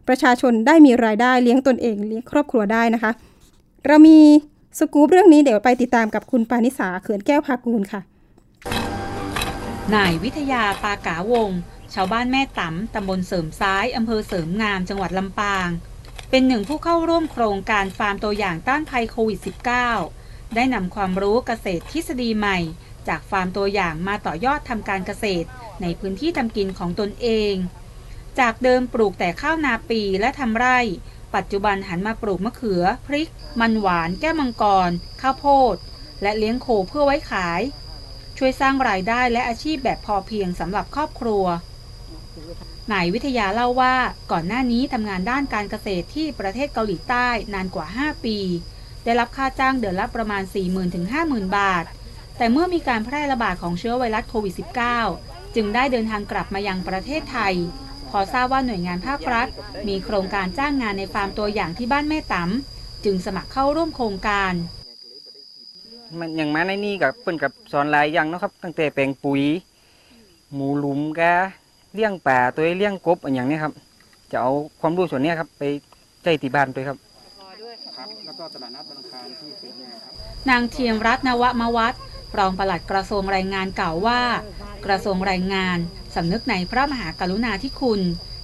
[0.07, 3.11] ประชาชนได้มีรายได้เลี้ยงตนเองเลี้ยงครอบครัวได้นะคะ
[3.87, 4.17] เรามี
[4.79, 8.01] สกู๊ปเรื่องนี้เดี๋ยวไปติดตามกับคุณปานิสาเขื่อนแก้วภากูลค่ะ
[9.95, 11.51] นายวิทยาปากาวง
[11.93, 15.69] ชาวบ้านแม่ตำตำบลเสริมซ้ายอำเภอเสริมงามจังหวัดลำปาง
[16.29, 19.39] เป็นหนึ่งผู้เข้าร่วมโครงการฟาร์มตัวอย่างต้านภัยโควิด
[19.97, 22.57] -19 ได้นำความรู้เกษตรทฤษฎีใหม่
[23.07, 25.47] จากฟาร์มตัวอย่างมาต่อยอดทำการเกษตร
[25.81, 27.53] ในพื้นที่ทำกินของตนเอง
[28.39, 30.79] จากเดิมปลูกแต่ข้าวนาปีและทำไร่
[31.35, 33.29] ปัจจุบันหันมาปลูกมะเขือ พริก
[33.61, 34.89] มันหวาน แก้วมังกร
[35.21, 35.75] ข้าวโพด
[36.21, 37.61] และเลี้ยงโคเพื่อไว้ขาย
[38.43, 41.43] ช่วยสร้างรายได้และอาชีพแบบพอเพียงสำหรับครอบครัว
[42.91, 43.95] นายวิทยาเล่าว่า
[44.31, 48.37] ก่อนหน้านี้ทำงานด้านการเกษตรที่ประเทศเกาหลีใต้นานกว่า 5 ปี
[49.03, 51.85] ได้รับค่าจ้างเดือนละประมาณ 40,000ถึง50,000 บาท
[52.37, 54.53] แต่เมื่อมีการแพร่ระบาดของเชื้อไวรัสโควิด
[55.03, 57.55] -19 จึงได้เดินทางกลับมายังประเทศไทย
[58.09, 59.47] พอทราบว่าหน่วยงานภาครัฐ
[59.87, 64.53] มีโครงการจ้างงานในฟาร์มตัวอย่างที่บ้านแม่ต๋ำจึงสมัครเข้าร่วมโครงการ
[66.19, 69.41] มันอย่างมาในนี่กับเปิ้นกับสอนหลายอย่างนะครับ ตั้งแต่แปลงปุ๋ย
[70.53, 71.33] หมูหลุมกะ
[71.93, 73.73] เลี้ยงป่าตัวเลี้ยงกบอย่างนี้ครับ
[74.31, 75.63] จะเอาความรู้ส่วนนี้ครับ ไป
[76.23, 76.97] ใจตีบ้านด้วยครับ
[77.97, 80.13] ครับแล้วก็ตลาดนัดบางคารที่เป็นไงครับ
[80.49, 81.97] นางเทียมรัตนวมวัตร
[82.37, 84.21] รองปลัดกระทรวงแรงงานกล่าวว่า
[84.85, 85.77] กระทรวงแรงงาน
[86.15, 88.01] สำนึกในพระมหากรุณาธิคุณ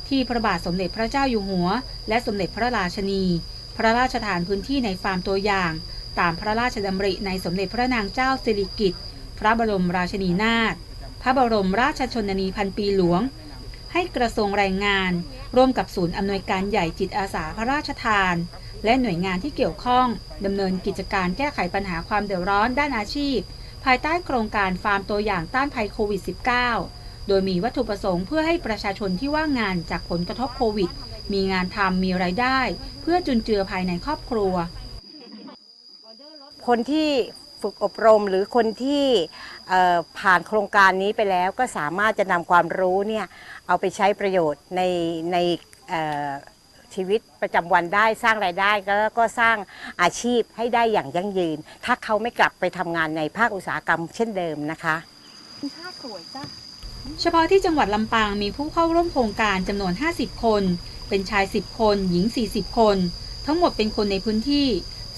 [0.08, 1.68] ที่พระบาทสมเด็จพระเจ้าอยู่หัว
[2.08, 3.24] และสมเด็จพระราชนี
[3.78, 5.72] พระราชทานพื้นที่ในฟาร์มตัวอย่าง
[6.20, 9.02] ตามพระราชดำริในสมเด็จพระนางเจ้าสิริกิติ์
[9.40, 10.76] พระบรมราชินีนาถ
[11.22, 13.22] พระบรมราชชนนีพันปีหลวง
[13.94, 15.12] ให้กระทรวงแรงงาน
[15.56, 18.36] ร่วมกับศูนย์อำนวยการใหญ่จิตอาสาพระราชทาน
[18.84, 20.08] และหน่วยงานที่เกี่ยวข้อง
[20.46, 23.38] ดำเนินกิจการแก้ไขปัญหาความเดือดร้อนด้านอาชีพ
[23.86, 26.22] ภายใต้โครงการฟาร์มตัวอย่างต้านภัยโควิด
[26.76, 30.90] -19 โดยมีวัตถุประสงค์เพื่อให้ประชาชนที่ว่างงานจากผลกระทบโควิด
[31.34, 32.60] มีงานทำมีไรายได้
[33.02, 34.54] เพื่อจุนเจือภายในครอบครัว
[36.68, 37.10] คนที่
[37.62, 39.06] ฝึกอบรมหรือคนที่
[40.20, 43.26] ผ่านโครงการนี้ไปแล้วก็สามารถจะนำความรู้เนี่ย
[43.68, 44.82] เอาไปใช้ประโยชน์ใน
[45.34, 45.38] ใน
[46.96, 49.58] ชีวิตประจำวันได้สร้างรายได้แล้วก็สร้าง
[50.02, 54.96] อาชีพให้ได้อย่างยั่งยืน ถ้าเขาไม่กลับไปทำงานในภาคอุตสาหกรรมเช่นเดิมนะคะ
[57.22, 60.64] เฉพาะที่จังหวัดลำปางมีผู้เข้าร่วมโครงการจำนวน 50 คน
[61.10, 62.98] เป็นชาย 10 คน หญิง 40 คน
[63.46, 64.68] ทั้งหมดเป็นคนในพื้นที่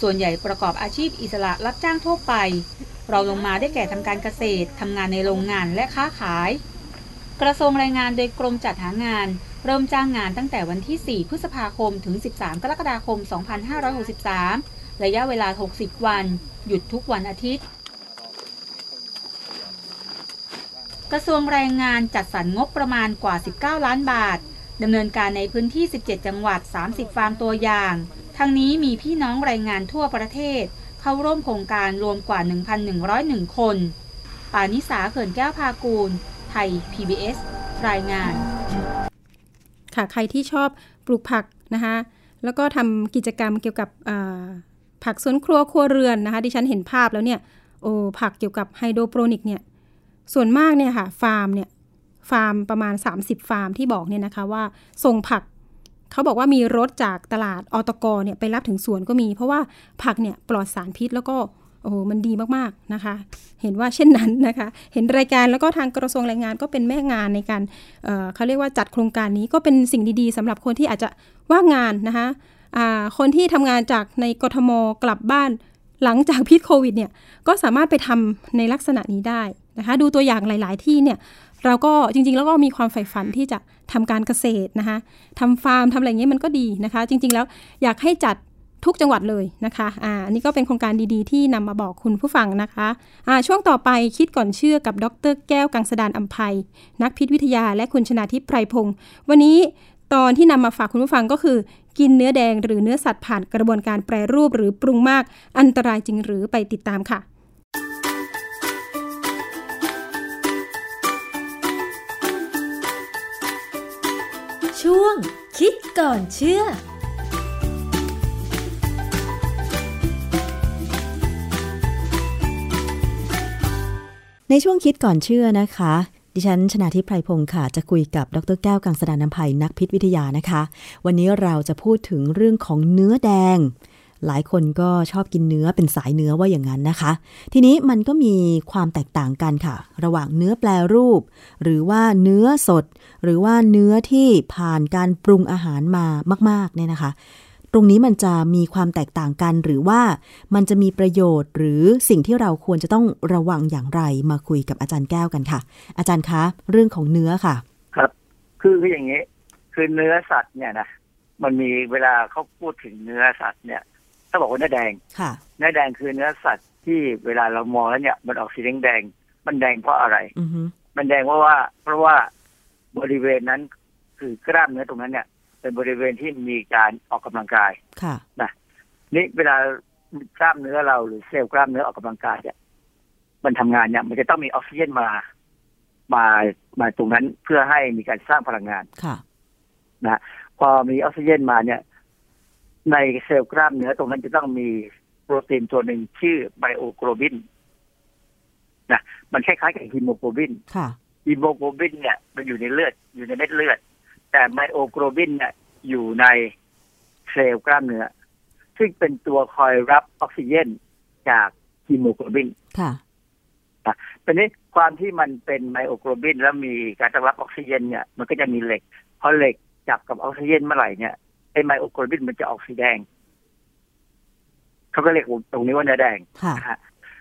[0.01, 2.33] ส่วนใหญ่ประกอบอาชีพอิสระรับจ้างทั่วไป
[3.09, 6.51] เราลงมาได้แก่ทำการเกษตรทำงานในโรงงานและค้าขาย
[7.41, 9.27] กระทรวงแรงงานโดยกรมจัดหางาน
[9.65, 13.19] เริ่มจ้างงานตั้งแต่วันที่ 4 พฤษภาคมถึง 13 กรกฎาคม
[14.25, 15.47] 2563 ระยะเวลา
[15.77, 16.25] 60 วัน
[16.67, 17.65] หยุดทุกวันอาทิตย์
[21.11, 24.37] กระทรวงแรงงานจัดสรรงบประมาณกว่า 19 ล้านบาท
[24.83, 27.93] ดำเนินการในพื้นที่ 17 จังหวัด 30 ฟาร์มตัวอย่าง
[28.41, 30.63] ทั้งนี้มีพี่น้องแรงงานทั่วประเทศ
[31.01, 32.39] เข้าร่วมโครงการรวมกว่า
[32.99, 33.77] 1,101 คน
[34.53, 36.09] ปานิสาเขื่อนแก้วพากูล
[36.49, 37.37] ไทย PBS
[37.87, 38.33] รายงาน
[39.95, 40.69] ค่ะ ใครที่ชอบ
[41.05, 41.95] ปลูกผักนะคะ
[42.43, 43.89] แล้วก็ทำกิจกรรมเกี่ยวกับ
[45.03, 47.39] ผักสวนครัวครัวเรือนนะคะดิฉันเห็นภาพแล้วเนี่ย
[47.83, 49.61] โอ้ผักเกี่ยวกับไฮโดรโปรนิกเนี่ย
[50.33, 51.69] ส่วนมากเนี่ยค่ะฟาร์มเนี่ย
[52.29, 54.63] ฟาร์มประมาณ 30 ฟาร์มที่บอกเนี่ยนะคะว่า
[55.05, 55.43] ส่งผัก
[56.11, 59.59] เขาบอกว่ามีรถจากตลาด อ.ต.ก.เนี่ยไปรับถึงสวนก็มี เพราะว่า
[60.03, 61.35] ผักเนี่ยปลอดสารพิษแล้วก็
[61.83, 63.13] โอ้โหมันดีมากๆนะคะ
[63.61, 67.61] เห็นว่าเช่นนั้นนะคะ เห็นรายการแล้วก็ทางกระทรวงแรงงานก็เป็นแม่งานในการ
[68.03, 71.09] เเขาเรียกว่าจัดโครงการนี้ก็เป็นสิ่งดีๆสำหรับคนที่อาจจะ
[71.51, 72.27] ว่างงานนะคะ
[73.17, 74.69] คนที่ทำงานจากในกทม
[75.03, 75.49] กลับบ้าน
[76.03, 77.11] หลังจากพิษโควิดเนี่ย
[77.47, 79.41] ก็สามารถไปทำในลักษณะนี้ได้
[79.79, 81.17] นะคะ ดูตัวอย่างหลาย ๆ ที่เนี่ย
[81.65, 83.57] เราก็จริงๆ แล้วก็มีความใฝ่ฝันที่จะ
[83.93, 84.97] ทำการเกษตรนะคะ
[85.39, 87.45] ทำฟาร์มทำอะไรเงี้ยมันก็ดีนะคะ จริง ๆ แล้ว
[87.83, 88.35] อยากให้จัด
[88.85, 92.87] ทุกจังหวัดเลยนะคะ อ่าอันนี้ก็เป็นโครงการดีๆ ที่นำมาบอกคุณผู้ฟังนะคะ
[93.27, 96.55] อ่า ช่วงต่อไปคิดก่อนเชื่อกับดรแก้วกังสดานอัมภัย
[97.01, 98.93] นักพิษวิทยาและคุณชนาทิพย์ไพรพงศ์
[99.29, 99.57] วันนี้
[100.13, 101.57] ตอนที่นำมาฝากคุณผู้ฟังก็คือ
[101.99, 105.23] กินเนื้อแดงหรือเนื้อสัตว์ผ่านกระบวนการแปรรูปหรือปรุงมาก
[105.59, 107.19] อันตรายจริงหรือไปติดตามค่ะ
[114.91, 115.17] ช่วง
[115.59, 116.61] คิดก่อนเชื่อ
[124.49, 125.93] ในช่วงคิดก่อนเชื่อนะคะ
[126.35, 130.61] ดิฉันชนาทิพไพรพงศ์ค่ะ จะคุยกับดรแก้วกังสดานนภัยนักพิษวิทยานะคะ
[131.05, 133.57] วันนี้เราจะพูดถึงเรื่องของเนื้อแดง
[134.27, 137.11] หลายคนก็ชอบกินเนื้อเป็นสายเนื้อว่าอย่างนั้นนะคะ
[137.53, 138.35] ทีนี้มันก็มี
[138.71, 141.21] ความแตกต่างกันค่ะ ระหว่างเนื้อแปลรูป
[141.63, 142.85] หรือว่าเนื้อสด
[143.23, 146.05] หรือว่าเนื้อที่ผ่านการปรุงอาหารมา
[146.49, 147.11] มากๆเนี่ยนะคะ
[147.73, 150.01] ตรงนี้มันจะมีความแตกต่างกันหรือว่า
[150.55, 154.01] มันจะมีประโยชน์หรือสิ่งที่เราควรจะต้องระวังอย่างไร
[154.31, 155.59] มาคุยกับอาจารย์แก้วกันค่ะ
[155.97, 156.41] อาจารย์คะ
[156.71, 157.55] เรื่องของเนื้อค่ะ
[157.95, 158.09] ครับ
[158.61, 159.21] คือคืออย่างนี้
[159.73, 160.87] คือเนื้อสัตว์เนี่ยนะ
[161.43, 163.81] มันมีเวลาเขาพูดถึงเนื้อสัตว์เนี่ย
[164.29, 170.61] ถ้าบอกว่าเนื้อแดงค่ะเนื้อแดงคือเนื้อสัตว์ที่เวลาเรามองแล้วเนี่ย มันออกสีแดงๆมันแดงเพราะอะไรอือฮึ
[170.97, 172.15] มันแดงเพราะว่า เพราะว่า
[172.99, 173.61] บริเวณนั้น
[174.19, 175.25] คือกล้ามเนื้อตรงนั้นเนี่ย
[175.61, 177.71] เป็นบริเวณที่มีการออกกำลังกาย
[178.03, 178.15] ค่ะ
[179.15, 179.55] นี่เวลา
[180.39, 182.57] กล้ามเนื้อเราหรือเซลล์กล้ามเนื้อออกกำลังกายเนี่ย
[183.43, 185.07] มันทำงานเนี่ย มันจะต้องมีออกซิเจนมา
[186.13, 186.25] มา
[186.79, 189.15] มาตรงนั้นเพื่อให้มีการสร้างพลังงานค่ะ
[190.05, 190.21] นะ
[190.59, 191.79] พอมีออกซิเจนมาเนี่ย
[192.91, 194.67] ในเซลล์กล้ามเนื้อตรงนั้นจะต้องมี
[195.23, 197.35] โปรตีนตัวหนึ่งชื่อไมโอโกลบิน
[198.91, 199.01] นะ
[199.33, 200.87] มันคล้ายๆกับฮีโมโกลบินค่ะ
[201.27, 203.77] ฮีโมโกลบินเนี่ย มันอยู่ในเลือดอยู่ในเม็ดเลือด
[204.31, 205.53] แต่ไมโอโกลบินเนี่ย
[205.89, 206.25] อยู่ใน
[207.31, 208.05] เซลล์กล้ามเนื้อ
[208.77, 210.67] ซึ่งเป็นตัวคอยรับออกซิเจน
[211.29, 211.49] จาก
[211.87, 212.47] ฮีโมโกลบิน
[212.79, 212.91] ค่ะ
[214.23, 218.81] เป็นนี้ความที่มันเป็นไมโอโกลบินแล้วมีการต้อนรับออกซิเจนเนี่ย มันก็จะมีเหล็ก
[219.21, 219.55] พอเหล็ก
[219.89, 221.15] จับกับออกซิเจนเมื่อไหร่เนี่ย
[221.51, 222.97] ไอไมโอโกลบินมันจะออกสีแดง
[224.91, 226.79] เขาก็เรียกตรงนี้ว่าเนื้อแดงค่ะนะฮะ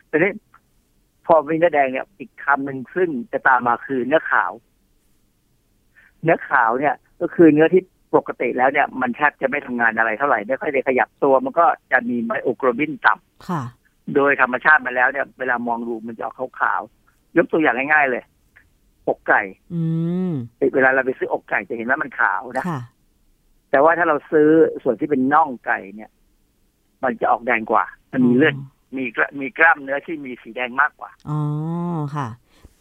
[0.09, 0.31] แต่นี้
[1.27, 4.53] พพอมีเนื้อแดงเนี่ยอีกคำหนึ่งซึ่งจะตามมาคือเนื้อขาว
[6.23, 7.83] เนื้อขาวเนี่ย ก็คือเนื้อที่
[8.17, 13.63] ปกติแล้วเนี่ย มันแทบจะไม่ทำงานอะไรเท่าไหร่ไม่ค่อยได้ขยับตัว มันก็จะมีไมโอโกลบินต่ำค่ะ
[14.15, 18.25] โดยธรรมชาติมาแล้วเนี่ย เวลามองดูมันจะออกขาวๆยกตัวอย่างง่ายๆเลย
[19.09, 19.43] อกไก่
[19.75, 19.83] อื
[20.31, 20.33] ม
[20.75, 22.81] เวลาเราไปซื้ออกไก่จะเห็นว่ามันขาวนะค่ะ
[23.71, 24.49] แต่ว่าถ้าเราซื้อ
[24.83, 26.11] ส่วนที่เป็นน่องไก่เนี่ย
[27.03, 28.55] มันจะออกแดงกว่า มันมีเลือด
[28.97, 31.41] มีกระมีกล้ามเนื้อที่มีสีแดงมากกว่าอ๋อ
[32.17, 32.29] ค่ะ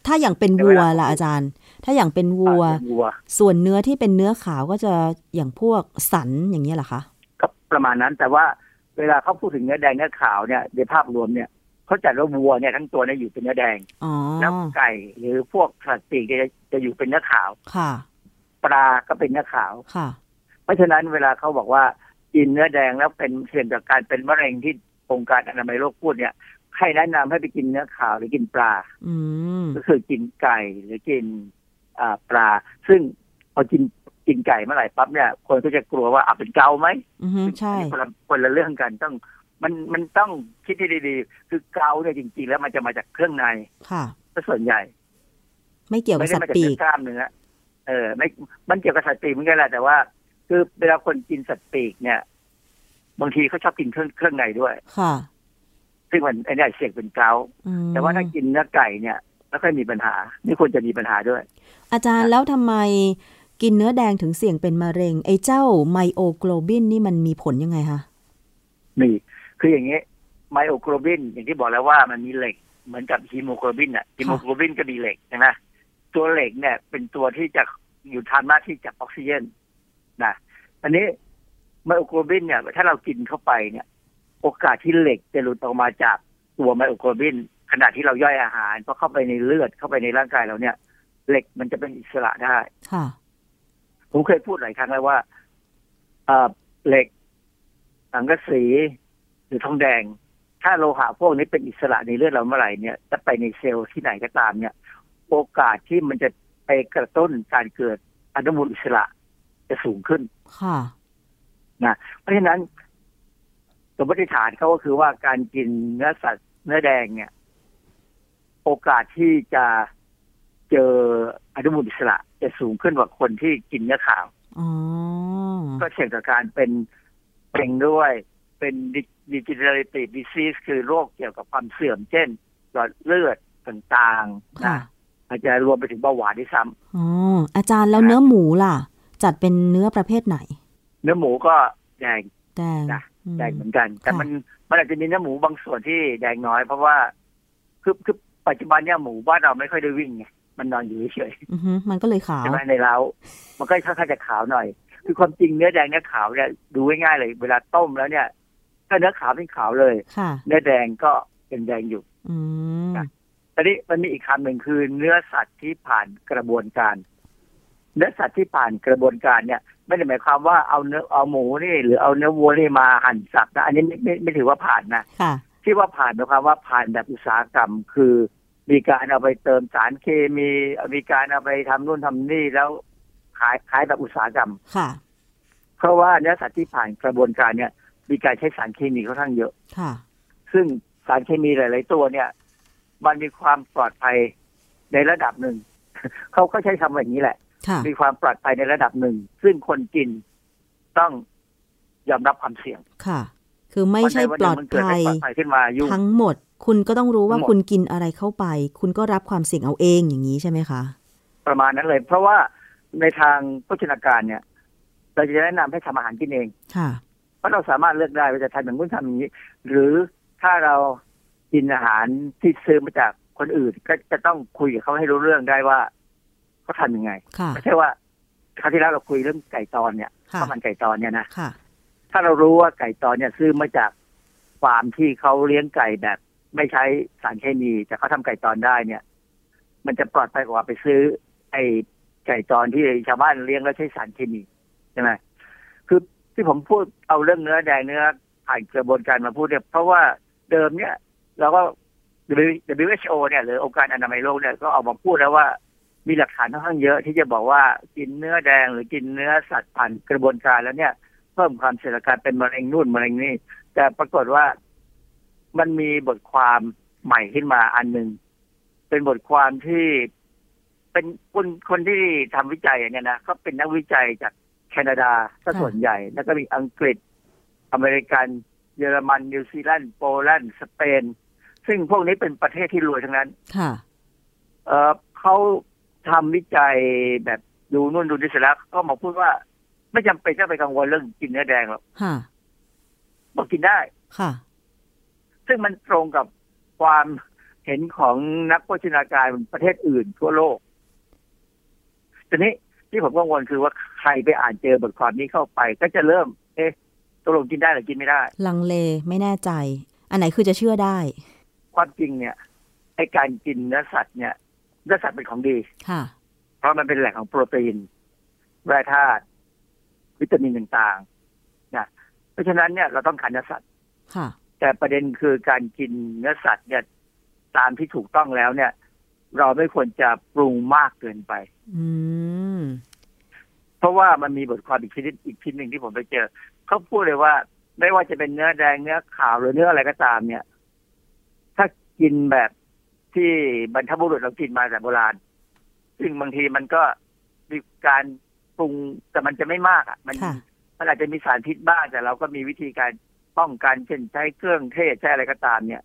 [0.06, 1.50] ถ้าอย่างเป็นวัวล่ะอาจารย์
[1.84, 3.06] ถ้าอย่างเป็นวัวอ่าเป็นวัว
[3.38, 4.92] ส่วนเนื้อที่เป็นเนื้อขาวก็จะ
[5.34, 5.82] อย่างพวก
[6.12, 7.00] สันอย่างนี้ยเหรอคะ
[7.40, 8.44] ก็ประมาณนั้นแต่ว่า
[8.98, 11.48] เวลาเขาพูดถึงเนื้อแดงเนื้อขาวเนี่ยในภาพรวมเนี่ย
[11.86, 17.90] เขาจัดว่าวัวเนี่ยทั้งตัวเนี่ยอยู่เป็นเนื้อแดงอ๋อแล้วไก่หรือพวกสัตว์ปีกเนี่ยจะอยู่เป็นเนื้อขาวค่ะ
[18.64, 20.08] ปลาก็เป็นเนื้อขาวค่ะ
[20.68, 21.84] เพราะฉะนั้นเวลาเขาบอกว่า
[22.34, 24.74] กินเนื้อแดงแล้วเป็นเสี่ยงต่อการเป็นมะเร็งที่
[25.10, 26.34] องค์การอนามัยโลกพูดเนี่ย
[26.78, 28.72] ให้แนะนำให้ไปกินเนื้อขาวหรือกินปลา
[29.06, 29.14] อื
[29.62, 31.24] มก็คือกินไก่หรือกิน
[32.00, 32.48] อ่าปลา
[32.88, 33.00] ซึ่ง
[33.54, 33.82] พอกิน
[34.26, 36.88] กินไก่เมื่อไหร่ปั๊บเนี่ยคนก็จะกลัวว่าอาเป็นเกาไหม
[37.22, 39.14] อือฮึใช่อันนี้คนละคนละเรื่องกันต้อง
[39.62, 40.30] มันมันต้อง
[40.66, 43.44] คิดให้ดีๆ คือเกาเนี่ยจริง ๆ แล้วมันจะมาจากเครื่องใน
[43.90, 44.04] ค่ะ
[44.34, 44.80] ก็ส่วนใหญ่
[45.90, 47.22] ไม่เกี่ยวกัไม่บได้สัตมาว์จากปีเนื้อกกล้ามเนื้อ
[47.88, 48.26] เออไม่
[48.70, 49.96] มันเกี่ยวกับสัตว์ปีกเหมือนกันแหละแต่ว่า
[50.48, 52.20] คือเวลาคนกินสัตว์ปีกเนี่ย
[53.20, 55.12] บางทีเขาชอบกินเครื่องเครื่องในด้วย ค่ะ
[56.10, 59.18] ซึ่งมันไอ้เนี่ยเสี่ยงเป็นเกาต์อืมแต่ว่าถ้ากินเนื้อไก่เนี่ย
[59.48, 61.42] ไม่ค่อยมีปัญหา ไม่ควรจะมีปัญหาด้วย
[61.92, 62.74] อาจารย์แล้วทำไม
[63.62, 68.00] กินเนื้อแดงถึงเสี่ยงเป็นมะเร็ง ไอ้เจ้าไมโอโกลบินนี่มันมีผลยังไงคะ
[69.00, 69.10] มี
[69.60, 69.98] คืออย่างนี้
[70.52, 75.46] ไมโอโกลบิน อย่างที่บอกแล้วว่ามันมีเหล็กเหมือนกับฮีโมโกลบินอะฮีโมโกลบินก็มีเหล็กใช่ไหม
[76.14, 77.62] ตัวเหล็กเนี่ย เป็นตัวที่จะ
[78.10, 79.42] อยู่ทำหน้าที่จับออกซิเจน
[80.24, 80.34] นะ
[80.82, 81.04] อันนี้
[81.84, 83.86] ไมโอโกลบินเนี่ยถ้าเรากินเข้าไปเนี่ย
[84.42, 86.16] โอกาสที่เหล็กจะหลุดออกมาจาก
[86.58, 87.36] ตัวไมโอโกลบิน
[87.72, 90.74] ขณะที่เราย่อยอาหารพอเข้าไปในเลือดเข้าไปในร่างกายเราเนี่ย
[91.28, 92.56] เหล็กมันจะเป็นอิสระได้
[92.92, 93.04] ค่ะ
[94.12, 95.18] ผมเคยพูดหลายครั้งแล้วว่า
[96.26, 96.48] เอ่อ
[96.86, 97.06] เหล็ก
[98.12, 98.62] สังกะสี
[99.46, 100.02] หรือทองแดง
[100.62, 104.74] ถ้าโลหะพวกนี้เป็นอิสระในเลือดเราเมื่อไหร่เนี่ยจะไปในเซลล์ที่ไหนก็ตามเนี่ย
[105.28, 106.28] โอกาสที่มันจะ
[106.66, 107.98] ไปกระตุ้นการเกิด
[108.34, 109.04] อนุมูลอิสระ
[109.70, 110.22] จะสูงขึ้น
[110.58, 110.78] ค่ะ
[112.20, 112.58] เพราะฉะนั้น
[113.96, 117.32] สมมติฐานเขาก็คือว่าการกินเนื้อสัตว์เนื้อแดงเนี่ย
[118.64, 119.64] โอกาสที่จะ
[120.70, 120.92] เจอ
[121.54, 124.24] อนุมูลอิสระจะสูงขึ้นกว่าคนที่กินเนื้อขาว
[124.58, 124.68] อ๋อ
[125.80, 126.70] ก็เสี่ยงต่อการเป็น
[127.52, 128.12] เป็นด้วย
[128.58, 128.74] เป็น
[129.32, 132.28] degenerative disease คือโรคเกี่ยวกับความเสื่อม เช่น
[132.72, 133.38] หลอดเลือด
[133.68, 134.80] ต่างๆค่ะนะ
[135.28, 136.62] อาจจะรวมไปถึงเบาหวานด้วยซ้
[136.96, 137.06] อ๋อ
[137.56, 138.74] อาจารย์แล้วเนื้อหมูล่ะ
[139.22, 141.54] จัดเป็นเนื้อประเภทไหนำเนื้อหมูก็
[142.00, 142.20] แดง
[142.56, 144.28] แดงจ้ะอืมแดงเหมือนกัน แต่ค่ะมัน
[144.68, 146.96] มันอาจจะมีเนื้อหมูบางส่วนที่แดงน้อย เพราะว่า
[147.82, 148.16] คือคือ
[148.48, 150.24] ปัจจุบันเนี่ยหมูบ้านเราไม่ค่อยได้วิ่งไง
[150.58, 152.96] มันนอนอยู่เฉยอือฮึมันก็เลยขาๆวใช่ไหมในเล้า
[153.58, 154.66] มันก็ค่อนข้างจะขาวหน่อย
[155.04, 158.26] คือความจริงเนื้อแดงเนื้อขาวเนี่ยดูง่ายๆเลย เวลาต้มแล้วเนี่ย
[158.88, 161.12] ถ้าเนื้อขาวเป็นขาวเลยค่ะเนื้อแดงก็
[161.48, 162.36] เป็นแดงอยู่ อื
[162.90, 163.04] มจ้ะ
[163.54, 166.94] ตอนนี้มันมีอีกคำหนึ่งคือเนื้อสัตว์ที่ผ่านกระบวนการ
[167.96, 175.32] เนื้อสัตว์ที่ผ่านกระบวนการเนี่ย ไม่ได้หมายความว่าเอาเนื้อเอาหมูนี่ หรือเอาเนื้อวัวนี่มาหั่นสับนะอันนี้ไม่ไม่ไม่ถือว่าผ่านนะค่ะ
[175.64, 178.14] ที่ว่าผ่านหมายความว่าผ่านแบบอุตสาหกรรม คือ
[178.70, 180.50] มีการเอาไปเติมสารเคมี
[180.94, 182.68] มีการเอาไปทำนู่นทำนี่แล้ว
[183.38, 184.88] ขายขายแบบอุตสาหกรรมค่ะ
[185.78, 187.70] เพราะว่าเนื้อสัตว์ที่ผ่านกระบวนการเนี่ย
[188.10, 189.92] มีการใช้สารเคมีค่อนข้างเยอะค่ะ
[190.52, 190.66] ซึ่ง
[191.06, 192.28] สารเคมีหลาย ๆ ตัวเนี่ย
[193.04, 194.16] มันมีความปลอดภัย
[194.92, 195.56] ในระดับหนึ่ง
[196.32, 197.47] เขาก็ใช้คำว่าอย่างนี้แหละค่ะ
[197.88, 200.08] มีความปลอดภัยในระดับหนึ่ง ซึ่งคนกิน
[200.98, 201.12] ต้อง
[202.10, 203.20] ยอมรับความเสี่ยงค่ะ
[203.72, 206.34] คือไม่ใช่วันปใดลวัอนดหนึ่งมันเกิดภัไม่ยปลอดภัยขึ้นมายุ่งทั้งหมด
[206.66, 208.44] คุณก็ต้องรู้ว่าทั้งหมดคุณกินอะไรเข้าไป
[208.80, 210.82] คุณก็รับความเสี่ยงเอาเองอย่างนี้ใช่ไหมคะ
[211.46, 212.36] ประมาณนั้นเลย เพราะว่า
[213.00, 214.42] ในทางโภชนาการเนี่ย
[215.14, 216.88] เราจะแนะนำให้ทำอาหารกินเอง ค่ะ
[217.38, 219.30] เพราะเราสามารถเลือกได้ว่าจะทำอย่างนู้นทำอย่างนี้
[219.68, 219.92] หรือ
[220.42, 220.74] ถ้าเรา
[221.52, 222.06] กินอาหาร
[222.40, 225.80] ที่ซื้อมาจากคนอื่น ก็จะต้องคุยกับเขาให้รู้เรื่องได้ว่า
[226.68, 227.88] เขาทำยังไงค่ะไม่ใช่ว่า
[228.60, 231.50] คราวที่แล้วเราคุยเรื่องไก่ตอนเนี่ยค่ะข้าวมันไก่ตอนเนี่ยนะค่ะ
[232.10, 233.90] ถ้าเรารู้ว่าไก่ตอนเนี่ยซื้อมาจาก
[234.62, 236.18] ฟาร์มที่เขาเลี้ยงไก่แบบ
[236.56, 236.84] ไม่ใช้
[237.22, 239.02] สารเคมีแต่เขาทำไก่ตอนได้เนี่ย
[239.86, 241.00] มันจะปลอดภัยกว่าไปซื้อ
[241.52, 241.62] ไอ้
[242.26, 244.42] ไก่ตอนที่ชาวบ้านเลี้ยงแล้วใช้สารเคมี
[244.92, 245.10] ใช่ไหม
[245.88, 246.00] คือ
[246.34, 248.02] ที่ผมพูดเอาเรื่องเนื้อแดงเนื้อ
[248.46, 250.02] ผ่านกระบวนการมาพูดเนี่ย เพราะว่า
[250.50, 250.94] เดิมเนี่ย
[251.40, 251.62] เราก็
[252.84, 255.46] WHO เนี่ยหรือองค์การอนามัยโลกเนี่ยก็ออกมาพูดแล้วว่า
[256.08, 257.62] มีหลักฐานค่อนข้างเยอะที่จะบอกว่า
[257.96, 260.92] กินเนื้อแดงหรือกินเนื้อสัตว์ผ่านกระบวนการแล้วเนี่ย
[261.34, 263.34] เพิ่มความเสี่ยงต่อการเป็นมะเร็งนู่นมะเร็งนี่
[263.74, 264.44] แต่ปรากฏว่า
[265.58, 266.60] มันมีบทความ
[267.04, 268.08] ใหม่ขึ้นมาอันหนึ่ง
[268.88, 269.86] เป็นบทความที่
[270.92, 271.04] เป็น
[271.34, 272.02] คนคนที่
[272.34, 274.32] ทำวิจัยเนี่ยนะก็เป็นนักวิจัยจาก
[274.70, 275.12] แคนาดา
[275.44, 276.96] ก็ส่วนใหญ่ แล้วก็มีอังกฤษ
[277.72, 278.26] อเมริกัน
[278.78, 281.02] เยอรมัน นิวซีแลนด์โปแลนด์สเปน
[281.66, 283.70] ซึ่งพวกนี้เป็นประเทศที่รวยทั้งนั้น ค่ะ
[284.66, 285.36] เออเขา
[286.10, 286.76] ทำวิจัย
[287.24, 287.40] แบบ
[287.74, 289.30] ดูนู่นดูนี่เสร็จแล้วก็มาพูดว่า
[289.92, 292.14] ไม่จำเป็นต้องไปกังวลเรื่องกินเนื้อแดงหรอกค่ะ
[293.36, 293.78] บอกกินได้
[294.18, 294.30] ค่ะ
[295.46, 296.26] ซึ่งมันตรงกับ
[296.80, 297.06] ความ
[297.66, 298.16] เห็นของ
[298.52, 300.56] นักโภชนาการประเทศอื่นทั่วโลก
[302.28, 302.52] ทีนี้
[302.90, 306.70] ที่ผมกังวลคือว่าใครไปอ่านเจอบทความนี้เข้าไป ก็จะเริ่ม เอ๊ะ
[307.24, 308.74] ตกลงกินได้หรือกินไม่ได้ ลังเล
[309.08, 309.50] ไม่แน่ใจ
[310.10, 310.98] อันไหนคือจะเชื่อได้
[311.74, 312.36] ความจริงเนี่ย
[312.96, 314.34] ไอการกินเนื้อสัตว์เนี่ย
[314.88, 315.56] เนื้อสัตว์เป็นของดี
[315.88, 316.02] ค่ะ
[316.58, 317.76] เพราะมันเป็นแหล่งของโปรตีน
[318.66, 319.22] แร่ธาตุ
[320.20, 321.86] วิตามินต่างๆนะ
[322.32, 323.68] เพราะฉะนั้นเนี่ยเราต้องทานเนื้อสัตว์
[324.14, 324.28] ค่ะ
[324.60, 326.82] แต่ประเด็นคือการกินเนื้อสัตว์เนี่ย
[327.56, 328.70] ตามที่ถูกต้องแล้วเนี่ย
[329.38, 331.32] เราไม่ควรจะปรุงมากเกินไป
[331.74, 331.86] อื
[332.60, 332.62] ม
[333.78, 336.26] เพราะว่ามันมีบทความอีกชนิดอีกชิ้นหนึ่งที่ผมไปเจอ
[336.66, 337.34] เขาพูดเลยว่า
[337.78, 340.44] ไม่ว่าจะเป็นเนื้อแดงเนื้อขาวหรือเนื้ออะไรก็ตามเนี่ย
[341.56, 341.66] ถ้า
[342.00, 342.50] กินแบบ
[343.14, 343.30] ที่
[343.74, 345.14] บรรพบุรุษเรากินมาแต่โบราณ
[345.98, 346.82] ซึ่งบางทีมันก็
[347.50, 348.04] มีการ
[348.58, 348.72] ปรุง
[349.10, 350.34] แต่มันจะไม่มากอะ มันค่ะ
[350.78, 352.92] มันอาจจะมีสารพิษบ้างแต่เราก็มีวิธีการ
[353.38, 355.82] ป้องกันเช่นใช้เครื่องเทศใช้อะไรก็ตามเนี่ย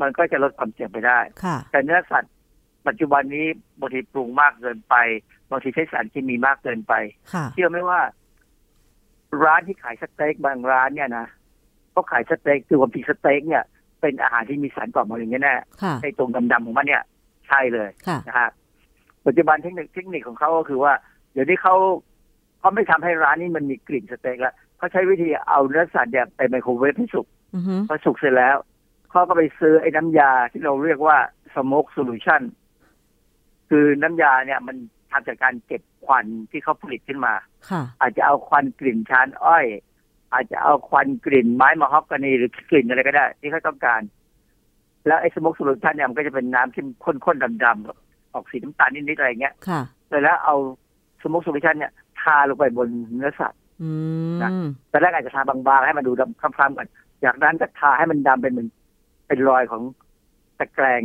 [0.00, 2.34] มันก็จะลดความเสี่ยงไปได้ค่ะแต่เนื้อสัตว์
[2.86, 3.46] ปัจจุบันนี้
[3.80, 4.94] บางทีปรุงมากเกินไป
[5.50, 6.94] บางทีใช้สารเคมีมากเกินไป
[7.32, 8.00] ค่ะเชื่อไหมว่า
[9.44, 11.26] ร้านที่ขายสเต็กบางร้านเนี่ยนะ
[11.90, 13.64] เขาขายสเต็กคือความจริงสเต็กเนี่ย
[14.00, 17.02] เป็นอาหารที่มีสารก่อมะเร็งแน่ค่ะๆในตรงดำๆของมันเนี่ย
[17.48, 18.50] ใช่เลยค่ะนะฮะ
[19.26, 20.92] ปัจจุบันเทคนิคเทคนิคของเขาก็คือว่า
[21.32, 21.74] เดี๋ยวนี้เขา
[22.58, 28.56] เขาไม่ทำให้ร้านนี้มันมีกลิ่นสเต็กแล้วเขาใช้วิธีเอาเนื้อสัตว์เนี่ยไปไมโครเวฟให้สุกอือฮึพอสุกเสร็จแล้ว
[29.10, 31.16] เขาก็ไปซื้อไอ้น้ำยาที่เราเรียกว่า
[31.54, 32.42] smoke solution
[33.68, 34.76] คือน้ำยาเนี่ยมัน
[35.10, 37.34] ทำจากการเก็บควันที่เขาผลิตขึ้นมา
[37.70, 39.66] ค่ะอาจจะเอาควันกลิ่นชานอ้อย
[40.32, 44.00] อาจจะเอาควันกลิ่นไม้มะฮอกกานีหรือกลิ่นอะไรก็ได้ ที่เขาต้องการ
[45.06, 50.56] แล้วไอ้ smoke solution เนี่ยมันก็จะเป็นน้ำที่ข้นๆดำๆออกสีน้ำตาลนิดๆอะไรเงี้ยค่ะเสร็จแล้วเอา
[51.22, 53.90] smoke solution เนี่ยทาลงไปบนเนื้อสัตว์อื
[54.42, 56.88] นะมแต่แรกอาจจะทาบางๆให้มันดูดำคล้ำๆก่อน
[57.24, 58.68] จากนั้นก็ทาให้มันดำเป็นเหมือน
[59.26, 59.82] เป็นรอยของ
[60.58, 61.02] ตะแกรง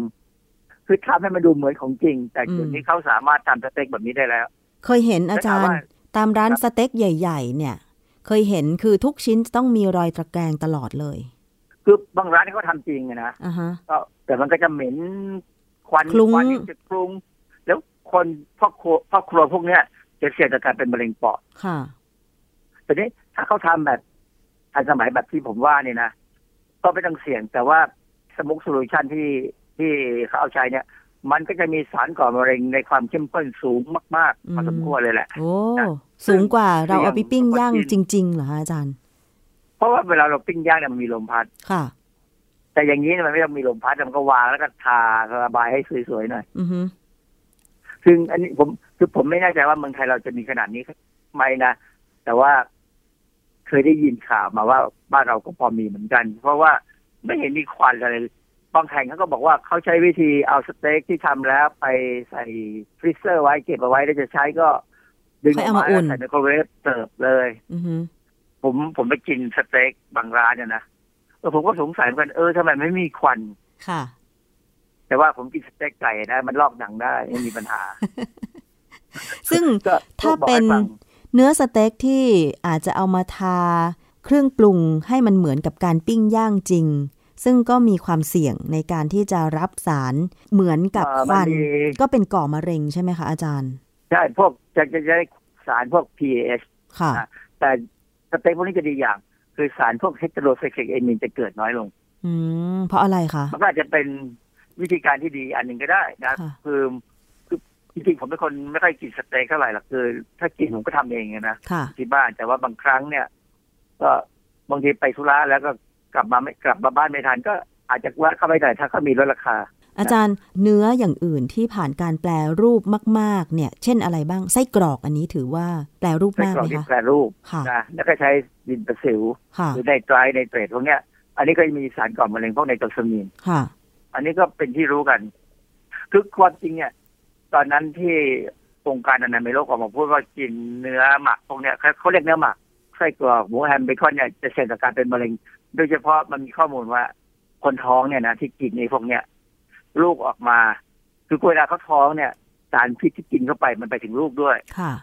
[0.88, 4.46] คือทำให้มันดูเหมือนของจริง แต่อืมเดี๋ยวนี้เขาสามารถทำสเต็กแบบนี้ได้แล้ว
[4.86, 5.74] เคยเห็นอาจารแล้วถามย์ว่า
[6.18, 7.76] ตามร้านครับสเต็กใหญ่ ๆ เนี่ย
[8.28, 11.18] เคยเห็นคือทุกชิ้นต้องมีรอยตะแกรงตลอดเลย
[11.86, 14.96] คือบางร้านที่เขาทำจริงอะนะอ่าฮะก็แต่มันก็จะเหม็น
[15.90, 17.10] ควันคลุ้งควันที่จะคลุ้ง
[17.66, 17.78] แล้ว
[18.12, 18.26] คน
[18.60, 19.82] พ่อครัวพ่อครัวพวกเนี้ย
[20.22, 21.78] จะเสี่ยงต่อการเป็นมะเร็งปอดค่ะ
[22.84, 24.00] แต่นี้ถ้าเขาทำแบบ
[24.74, 26.10] ทันสมัยแบบที่ผมว่าเนี่ยนะ
[26.84, 27.80] ก็ไม่ต้องเสี่ยงแต่ว่า
[28.38, 29.30] smoke solution ที่
[29.78, 29.92] ที่
[30.28, 30.86] เขาเอาใช้เนี่ย
[31.32, 33.82] มันก็จะมีสารก่อมะเร็งในความเข้มข้นสูง
[34.18, 35.88] มากๆพอสมควรเลยแหละ โอ้นะ
[36.28, 38.94] สูงกว่าเราเอาไปปิ้งย่างเสี่ยงกว่ากิจนริง ๆ เหรอคะอาจารย์
[39.78, 41.84] เพราะว่าเวลาเราปิ้งย่างเนี่ยมันมีลมพัด ค่ะ
[42.74, 45.00] แต่อย่างนี้เนี่ยมันไม่ต้องมีลมพัดมันก็วางแล้วก็ทา
[45.46, 46.80] ระบายให้สวยๆหน่อย อือฮึ
[48.06, 48.68] ซึ่งอันนี้ผม
[48.98, 50.82] คือผมไม่แน่ใจว่าเมืองไทยเราจะมีขนาดนี้
[51.36, 51.74] ไหมนะ
[52.26, 52.52] แต่ว่า
[53.68, 54.80] เคยได้ยินข่าวมาว่า
[55.14, 56.72] บ้านเราก็พอมีเหมือนกัน เพราะว่า
[57.26, 58.34] ไม่เห็นมีควันอะไรเลย
[58.76, 61.86] บางแห่งเขาก็บอกว่าเขาใช้วิธีเอาสเต็กที่ทำแล้วไป
[62.30, 62.44] ใส่
[63.00, 64.68] freezer ไว้เก็บเอาไว้แล้วจะใช้ก็
[65.46, 67.96] ดึงอค่อยอกเอามามาอุ่นใส่ไมโครเวฟเสิร์ฟเลยอือฮึ
[68.64, 70.84] ผมผมไปกินสเต็กบางร้านเนี่ยนะ
[71.40, 73.40] เออผมก็สงสัยเหมือนกันเออทำไมไม่มีควัน
[73.88, 74.02] ค่ะ
[75.08, 77.82] แต่ว่าผมกินสเต็กไก่นะมันลอกหนังได้ไม่มีปัญหา
[79.50, 80.84] ซึ่งก็ถ้าบอกเป็ให้นฟัง
[81.34, 82.24] เนื้อสเต็กที่
[82.68, 83.60] อาจจะเอามาทา
[84.26, 86.86] เครื่องปรุงให้มันเหมือนกับการปิ้งย่างจริง
[87.44, 90.14] ซึ่งก็มีความเสี่ยงในการที่จะรับสาร
[90.54, 91.66] เหมือนกับอ่าควันมันมี
[92.02, 93.72] ก็เป็นก่อมะเร็งใช่ไหมคะอาจารย์
[94.12, 95.26] ใช่พวกจะจะจะได้
[95.68, 96.66] สารพวก PAH
[97.00, 97.28] ค่ะอะ
[97.60, 97.70] แต่
[98.32, 99.18] สเต็กพวกนี้จะดีอย่าง
[99.56, 101.88] คือสารพวกเฮตโรไซคลิกเอมินจะเกิดน้อยลง
[102.26, 102.34] อื
[102.78, 104.08] มเพราะอะไรคะมันก็อาจจะเป็น
[104.82, 106.82] วิธีการที่ดีอันหนึ่งก็ได้นะค่ะคือ
[107.48, 107.60] คือ
[107.94, 110.04] จริงๆผมเป็นคนไม่ค่อยกินสเต็กเท่าไหร่หรอกคือ
[110.40, 113.26] ถ้ากินผมก็ทำเองนะค่ะที่บ้านแต่ว่าบางครั้งเนี่ย
[114.02, 114.12] ก็
[114.70, 115.70] บางทีไปธุระแล้วก็
[116.14, 117.54] กลับมาไม่กลับมาบ้านไม่ทันก็
[117.90, 119.58] อาจจะว่าเข้าไปได้ถ้าเขามีลดราคา
[120.00, 122.82] อาจารย์เนื้ออย่างอื่นที่ผ่านการแปรรูป
[123.20, 125.68] มาก ๆ เนี่ย เช่นอะไรบ้างไส้กรอกอันนี้ถือว่า
[126.00, 128.30] แปรรูปมากไหมคะไส้กรอกที่แปรรูปค่ะนะแล้วก็ใช้
[128.70, 129.22] ดินประสิว
[129.58, 131.00] ค่ะหรือไนไตรท์ไนเตรตพวกเนี้ย
[131.38, 133.62] อันนี้ก็จะมีสารก่อมะเร็งพวกไนโตรซามีนค่ะ
[134.14, 135.20] อันนี้ก็เป็นที่รู้กัน
[136.12, 136.92] คือความจริงเนี่ย
[137.54, 138.16] ตอนนั้นที่
[138.88, 140.52] องค์การอนามัยโลกออกมาพูดว่ากิน
[140.82, 142.56] เนื้อหมักพวกเนี้ยเขาเขาเรียกเนื้อหมัก
[142.98, 145.32] ไส้กรอกหมูแฮมเบคอนเนี่ยจะเสี่ยงต่อการเป็นมะเร็ง
[145.76, 147.04] โดยเฉพาะมันมีข้อมูลว่า
[147.64, 149.24] คนท้องเนี่ยนะที่กินในพวกเนี้ย
[150.02, 150.60] ลูกออกมา
[151.28, 152.32] คือเวลาเขาท้องเนี่ย
[152.72, 154.94] สารพิษที่กินเข้าไปมันไปถึงลูกด้วยค่ะ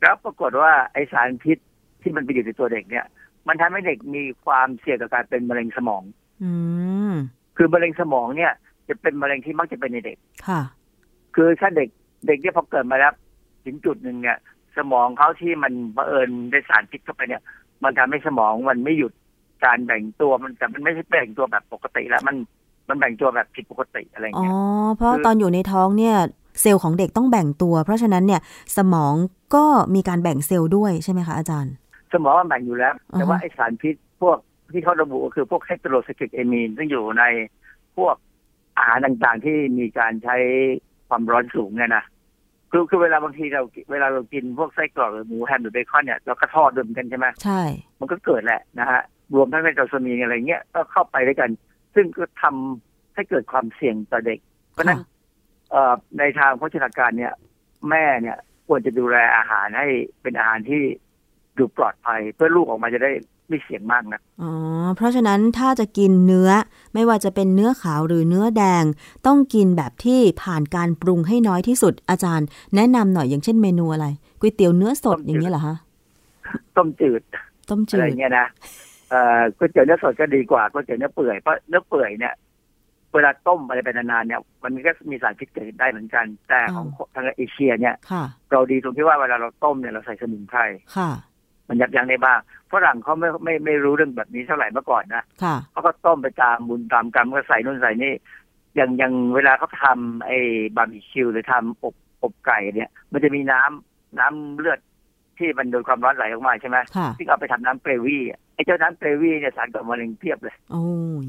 [0.00, 1.58] แล้วปรากฏว่าไอสารพิษ
[2.02, 3.04] ที่มันไปอยู่ในตัวเด็กเนี่ย
[3.48, 6.02] มันทำให้เด็กมีความเสี่ยงต่อการเป็นมะเร็งสมอง
[6.42, 6.52] อื
[7.10, 7.14] ม
[7.56, 8.52] คือมะเร็งสมองเนี่ย
[8.88, 10.60] จะเป็นมะเร็งที่มักจะเป็นในเด็กค่ะ
[11.34, 11.88] คือถ้าเด็ก
[12.26, 13.12] เด็กเนี่ยพอเกิดมาแล้ว
[13.64, 14.38] ถึงจุดหนึ่งเนี่ย
[14.76, 17.42] สมองเขาที่มันบังเอิญได้สารพิษเข้าไปเนี่ย
[17.84, 19.12] มันทำให้สมองมันไม่หยุด
[19.64, 22.36] การแบ่งตัวมันแต่มันไม่ใช่แบ่งตัวแบบปกติแล้วมัน
[22.88, 24.52] มันแบ่งตัวแบบผิดปกติอะไรอ๋อเงี้ย
[24.96, 26.16] เพราะคือตอนอยู่ในท้องเนี่ย
[26.60, 28.40] เซลล์ของเด็กต้องแบ่งตัว เพราะฉะนั้นเนี่ย
[28.76, 29.14] สมอง
[29.54, 31.74] ก็มีการแบ่งเซลล์ด้วยใช่ไหมคะอาจารย์
[32.12, 34.38] สมองมันแบ่งอยู่แล้ว แต่อือฮะว่าไอสารพิษพวก
[34.72, 37.24] ที่เขาระบุก็คือพวกเฮตโรไซคลิกเอมีนซึ่งอยู่ใน
[37.96, 38.14] พวก
[38.78, 40.36] อาหารต่างๆที่มีการใช้
[41.08, 42.04] ความร้อนสูงเนี่ยนะ
[42.70, 47.60] คือคือเวลาบางทีเราเวลาเรากินพวกไส้กรอกหรือหมูแฮมหรือเบคอนเนี่ยเราก็ทอดด้วยเหมือนกันใช่ไหมใช่
[48.00, 49.02] มันก็เกิดแหละนะฮะ
[49.34, 51.50] รวมทั้งไนโตรซามีนอะไรเงี้ยก็เข้าไปด้วยกัน
[51.94, 54.38] ซึ่งก็ทำให้เกิดความเสี่ยงต่อเด็ก
[54.72, 55.06] เพราะฉะนั้นค่ะ
[55.70, 57.32] เอ่อในทางโภชนาการเนี่ย
[57.90, 59.88] แม่เนี่ยควรจะดูแลอาหารให้
[60.22, 60.82] เป็นอาหารที่
[61.58, 63.12] ดูปลอดภัย เพื่อลูกออกมาจะได้
[63.48, 64.52] ไม่เสี่ยงมากนะอ๋อ
[64.96, 66.50] เพราะฉะนั้นถ้าจะกินเนื้อ
[66.94, 68.84] ไม่ว่าจะเป็นเนื้อขาวหรือเนื้อแดง
[69.26, 74.06] ต้องกินแบบที่ผ่านการปรุงให้น้อยที่สุดอาจารย์ แนะนำหน่อยอย่างเช่นเมนูอะไร
[74.40, 75.76] ก๋วยเตี๋ยวเนื้อสดอย่างนี้ยเหรอคะ
[76.76, 77.22] ต้มจืด
[77.68, 78.93] ต้มจือะไรดเงี้ยนะเอ่อ
[79.56, 82.34] ก๋วยเตี๋ยวเนื้อสดก็ดีกว่าก๋วยเตี๋ยวเนื้อเปื่อยเพราะเนื้อเปื่อยเนี่ย
[83.14, 90.60] เวลาต้มอะไรไปนานๆเนี่ย มันก็มีสารพิษเกิดได้เหมือนกัน แต่ของทางเอเชียเนี่ยค่ะเราดีตรงที่ว่าเวลาเราต้มเนี่ยเราใส่สมุนไพร
[90.96, 91.10] ค่ะ
[91.68, 92.38] มันยับยั้งได้บ้าง
[92.72, 98.12] ฝรั่งเขาไม่ไม่ไม่รู้เรื่องแบบนี้เท่าไหร่เมื่อก่อนนะค่ะเขาก็ต้มไปตามบุญตามกรรมก็ใส่นู่นใส่นี่
[98.76, 100.38] อย่างอย่างเวลาเขาทำไอ้
[100.76, 104.80] บาร์บีคิวหรือทำอบอบไก่เนี่ย มันจะมีน้ำน้ำเลือด
[105.38, 110.84] ที่มันโดนความร้อนไหลออกมาใช่ไหมค่ะที่เอาไปทำน้ำเกรวี่อะไอ้เจ้าน้ำเกรวี่เนี่ยสารก่อมะเร็งเพียบเลย โอ้
[111.24, 111.26] ย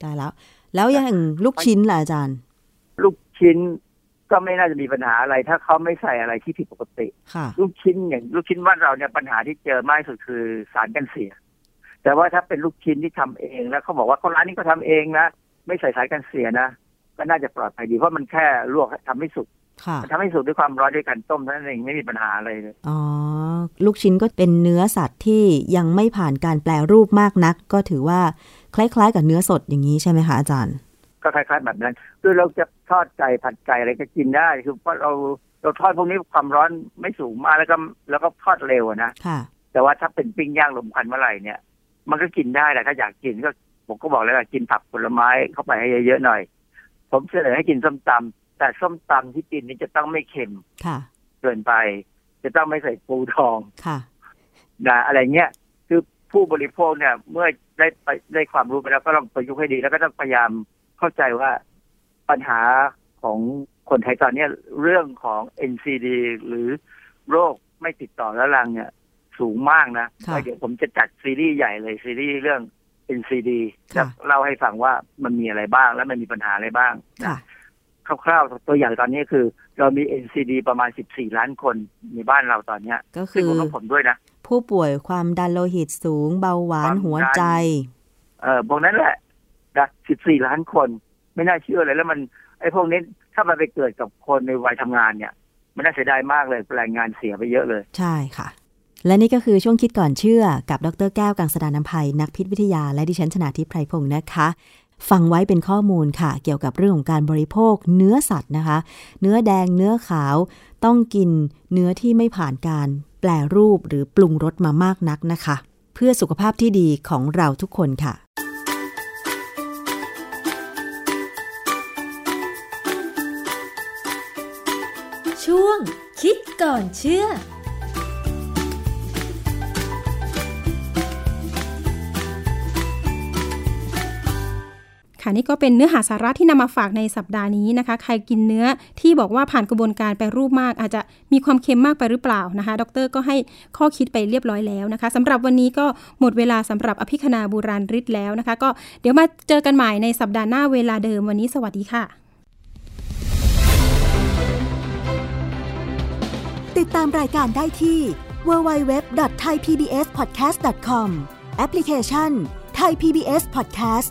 [0.00, 0.32] ได้แล้ว
[0.74, 2.36] แล้วอย่างลูกชิ้นล่ะอาจารย์
[3.02, 3.56] ลูกชิ้น
[4.30, 10.42] ก็ไม่น่าจะมีปัญหาอะไร ถ้าเขาไม่ใส่อะไรที่ผิดปกติค่ะลูกชิ้นอย่างลูกชิ้นบ้านเราเนี่ยปัญหาที่เจอมากที่สุดคือ
[10.74, 11.30] สารกันเสีย
[12.02, 15.26] แต่ว่าถ้าเป็นลูกชิ้นที่ทำเองแล้วเขาบอกว่าคนร้านนี้ก็ทำเองนะ
[15.66, 16.68] ไม่ใส่สารกันเสียนะ
[17.16, 19.67] ก็น่าจะปลอดภัยดีเพราะมันแค่ลวกทำให้สุกค่ะมัน
[20.10, 22.98] ทำให้สุกด้วยความร้อนด้วยการต้มเท่านั้นเองไม่มีปัญหาอะไรเลยอ๋อ
[23.84, 25.42] ลูกชิ้นก็เป็นเนื้อสัตว์ที่
[25.76, 28.20] ยังไม่ผ่านการแปลรูปมากนัก ก็ถือว่า
[28.76, 30.76] คล้ายๆ กับเนื้อสดอย่างนี้ใช่ไหมคะอาจารย์
[31.22, 35.12] ก็คล้ายๆแบบนั้นคือเราจะทอดไก่ผัดไก่อะไรก็กินได้คือเพราะเรา
[35.62, 36.70] เราทอดพวกนี้ความร้อน
[37.00, 37.76] ไม่สูงมากแล้วก็
[38.10, 39.38] แล้วก็ทอดเร็วอะนะค่ะ
[39.72, 41.58] แต่ว่าถ้าเป็นปิ้งย่างลมควันเมื่อไหร่เนี่ย
[42.10, 43.50] มันก็กินได้แหละถ้าอยากกินก็
[43.86, 46.40] ผมก็บอกแล้วว่ากินผักผลไม้เข้าไปให้เยอะๆหน่อย
[47.10, 50.52] ผมเสนอให้กินส้มตำ แต่ส้มตำที่กินนี่จะต้องไม่เค็ม
[50.86, 50.98] ค่ะ
[51.40, 51.72] เกินไป
[52.44, 53.98] จะต้องไม่ใส่ปูทองค่ะ
[54.88, 55.50] นะอะไรเงี้ย
[55.88, 56.00] คือ
[56.32, 57.46] ผู้บริโภคเนี่ย เมื่อ
[57.78, 60.50] ได้ไปได้ความรู้ไปแล้วก็ต้องประยุกต์ให้ดี แล้วก็ต้องพยายาม
[60.98, 61.50] เข้าใจว่า
[62.30, 62.60] ปัญหา
[63.22, 63.38] ของ
[63.90, 64.48] คนไทยตอนเนี้ย
[64.82, 66.06] เรื่องของ NCD
[66.46, 66.68] หรือ
[67.30, 68.90] โรคไม่ติดต่อแล้วรังเนี่ย
[69.38, 72.60] สูงมากนะค่ะแล้วเดี๋ยวผมจะจัดซีรีส์ใหญ่เลยซีรีส์เรื่อง
[73.18, 73.50] NCD
[73.94, 74.92] ค่ะจะเล่าให้ฟังว่า
[75.24, 76.92] มันมีอะไรบ้าง และมันมีปัญหาอะไรบ้าง
[78.08, 79.44] ค่ะคร่าวๆตัวอย่างตอนนี้คือ
[79.78, 81.76] เรามี NCD ประมาณ 14 ล้านคน
[82.14, 87.44] ในบ้านเราตอนเนี้ยก็ซึ่คืงอรวมทั้งผมด้วยนะ ผู้ป่วยความดันโลหิตสูง เบาหวาคนวามหัวดันใจ
[88.42, 89.14] เออพวกนั้นแหละ
[89.76, 90.88] นะ14 ล้านคน
[91.34, 92.18] ไม่น่าเชื่อเลยแล้วมัน
[92.60, 93.00] ไอ้พวกนี้
[93.34, 95.32] ถ้ามันไปเกิดกับคนในวัยทำงานเนี่ย
[95.76, 98.48] มันน่าเสียดายมากเลยแรงงานเสียไปเยอะเลย ใช่ค่ะ
[99.06, 104.48] และนี่ก็คือช่วงคิดก่อนเชื่อกับดรแก้วกังสดานนภัยนักพิษวิทยา และดิฉันชนาทิพไพรพงศ์นะคะ
[105.08, 108.78] ฟังไว้เป็นข้อมูลค่ะ เกี่ยวกับเรื่องของการบริโภคเนื้อสัตว์นะคะ
[109.20, 110.36] เนื้อแดงเนื้อขาว
[110.84, 111.30] ต้องกิน
[111.72, 112.88] เนื้อที่ไม่ผ่านการ
[113.20, 115.56] แปลรูปหรือปรุงรสมามากนักนะคะ
[115.94, 118.14] เพื่อสุขภาพที่ดีของเราทุกคนค่ะ
[125.44, 125.78] ช่วง
[126.20, 127.24] คิดก่อนเชื่อ
[135.22, 138.66] ค่ะนี่ก็เป็นเนื้อหาสาระที่นำมาฝากในสัปดาห์นี้นะคะ ใครกินเนื้อ
[139.00, 141.00] ที่บอกว่าผ่านกระบวนการแปรรูปมาก อาจจะ
[141.32, 143.36] มีความเค็มมากไปหรือเปล่านะคะ ดรก็ให้
[143.76, 145.86] ข้อคิดไปเรียบร้อยแล้วนะคะสำหรับวันนี้ก็
[146.20, 148.68] หมดเวลาสำหรับอภิคณาบูราริศแล้วนะคะ ก็
[149.00, 152.04] เดี๋ยวมาเจอกันใหม่ในสัปดาห์หน้าเวลาเดิมวันนี้สวัสดีค่ะ
[156.78, 158.00] ติดตามรายการได้ที่
[158.48, 161.08] www.thaipbspodcast.com
[161.58, 162.30] แอปพลิเคชัน
[162.80, 164.10] Thai PBS Podcast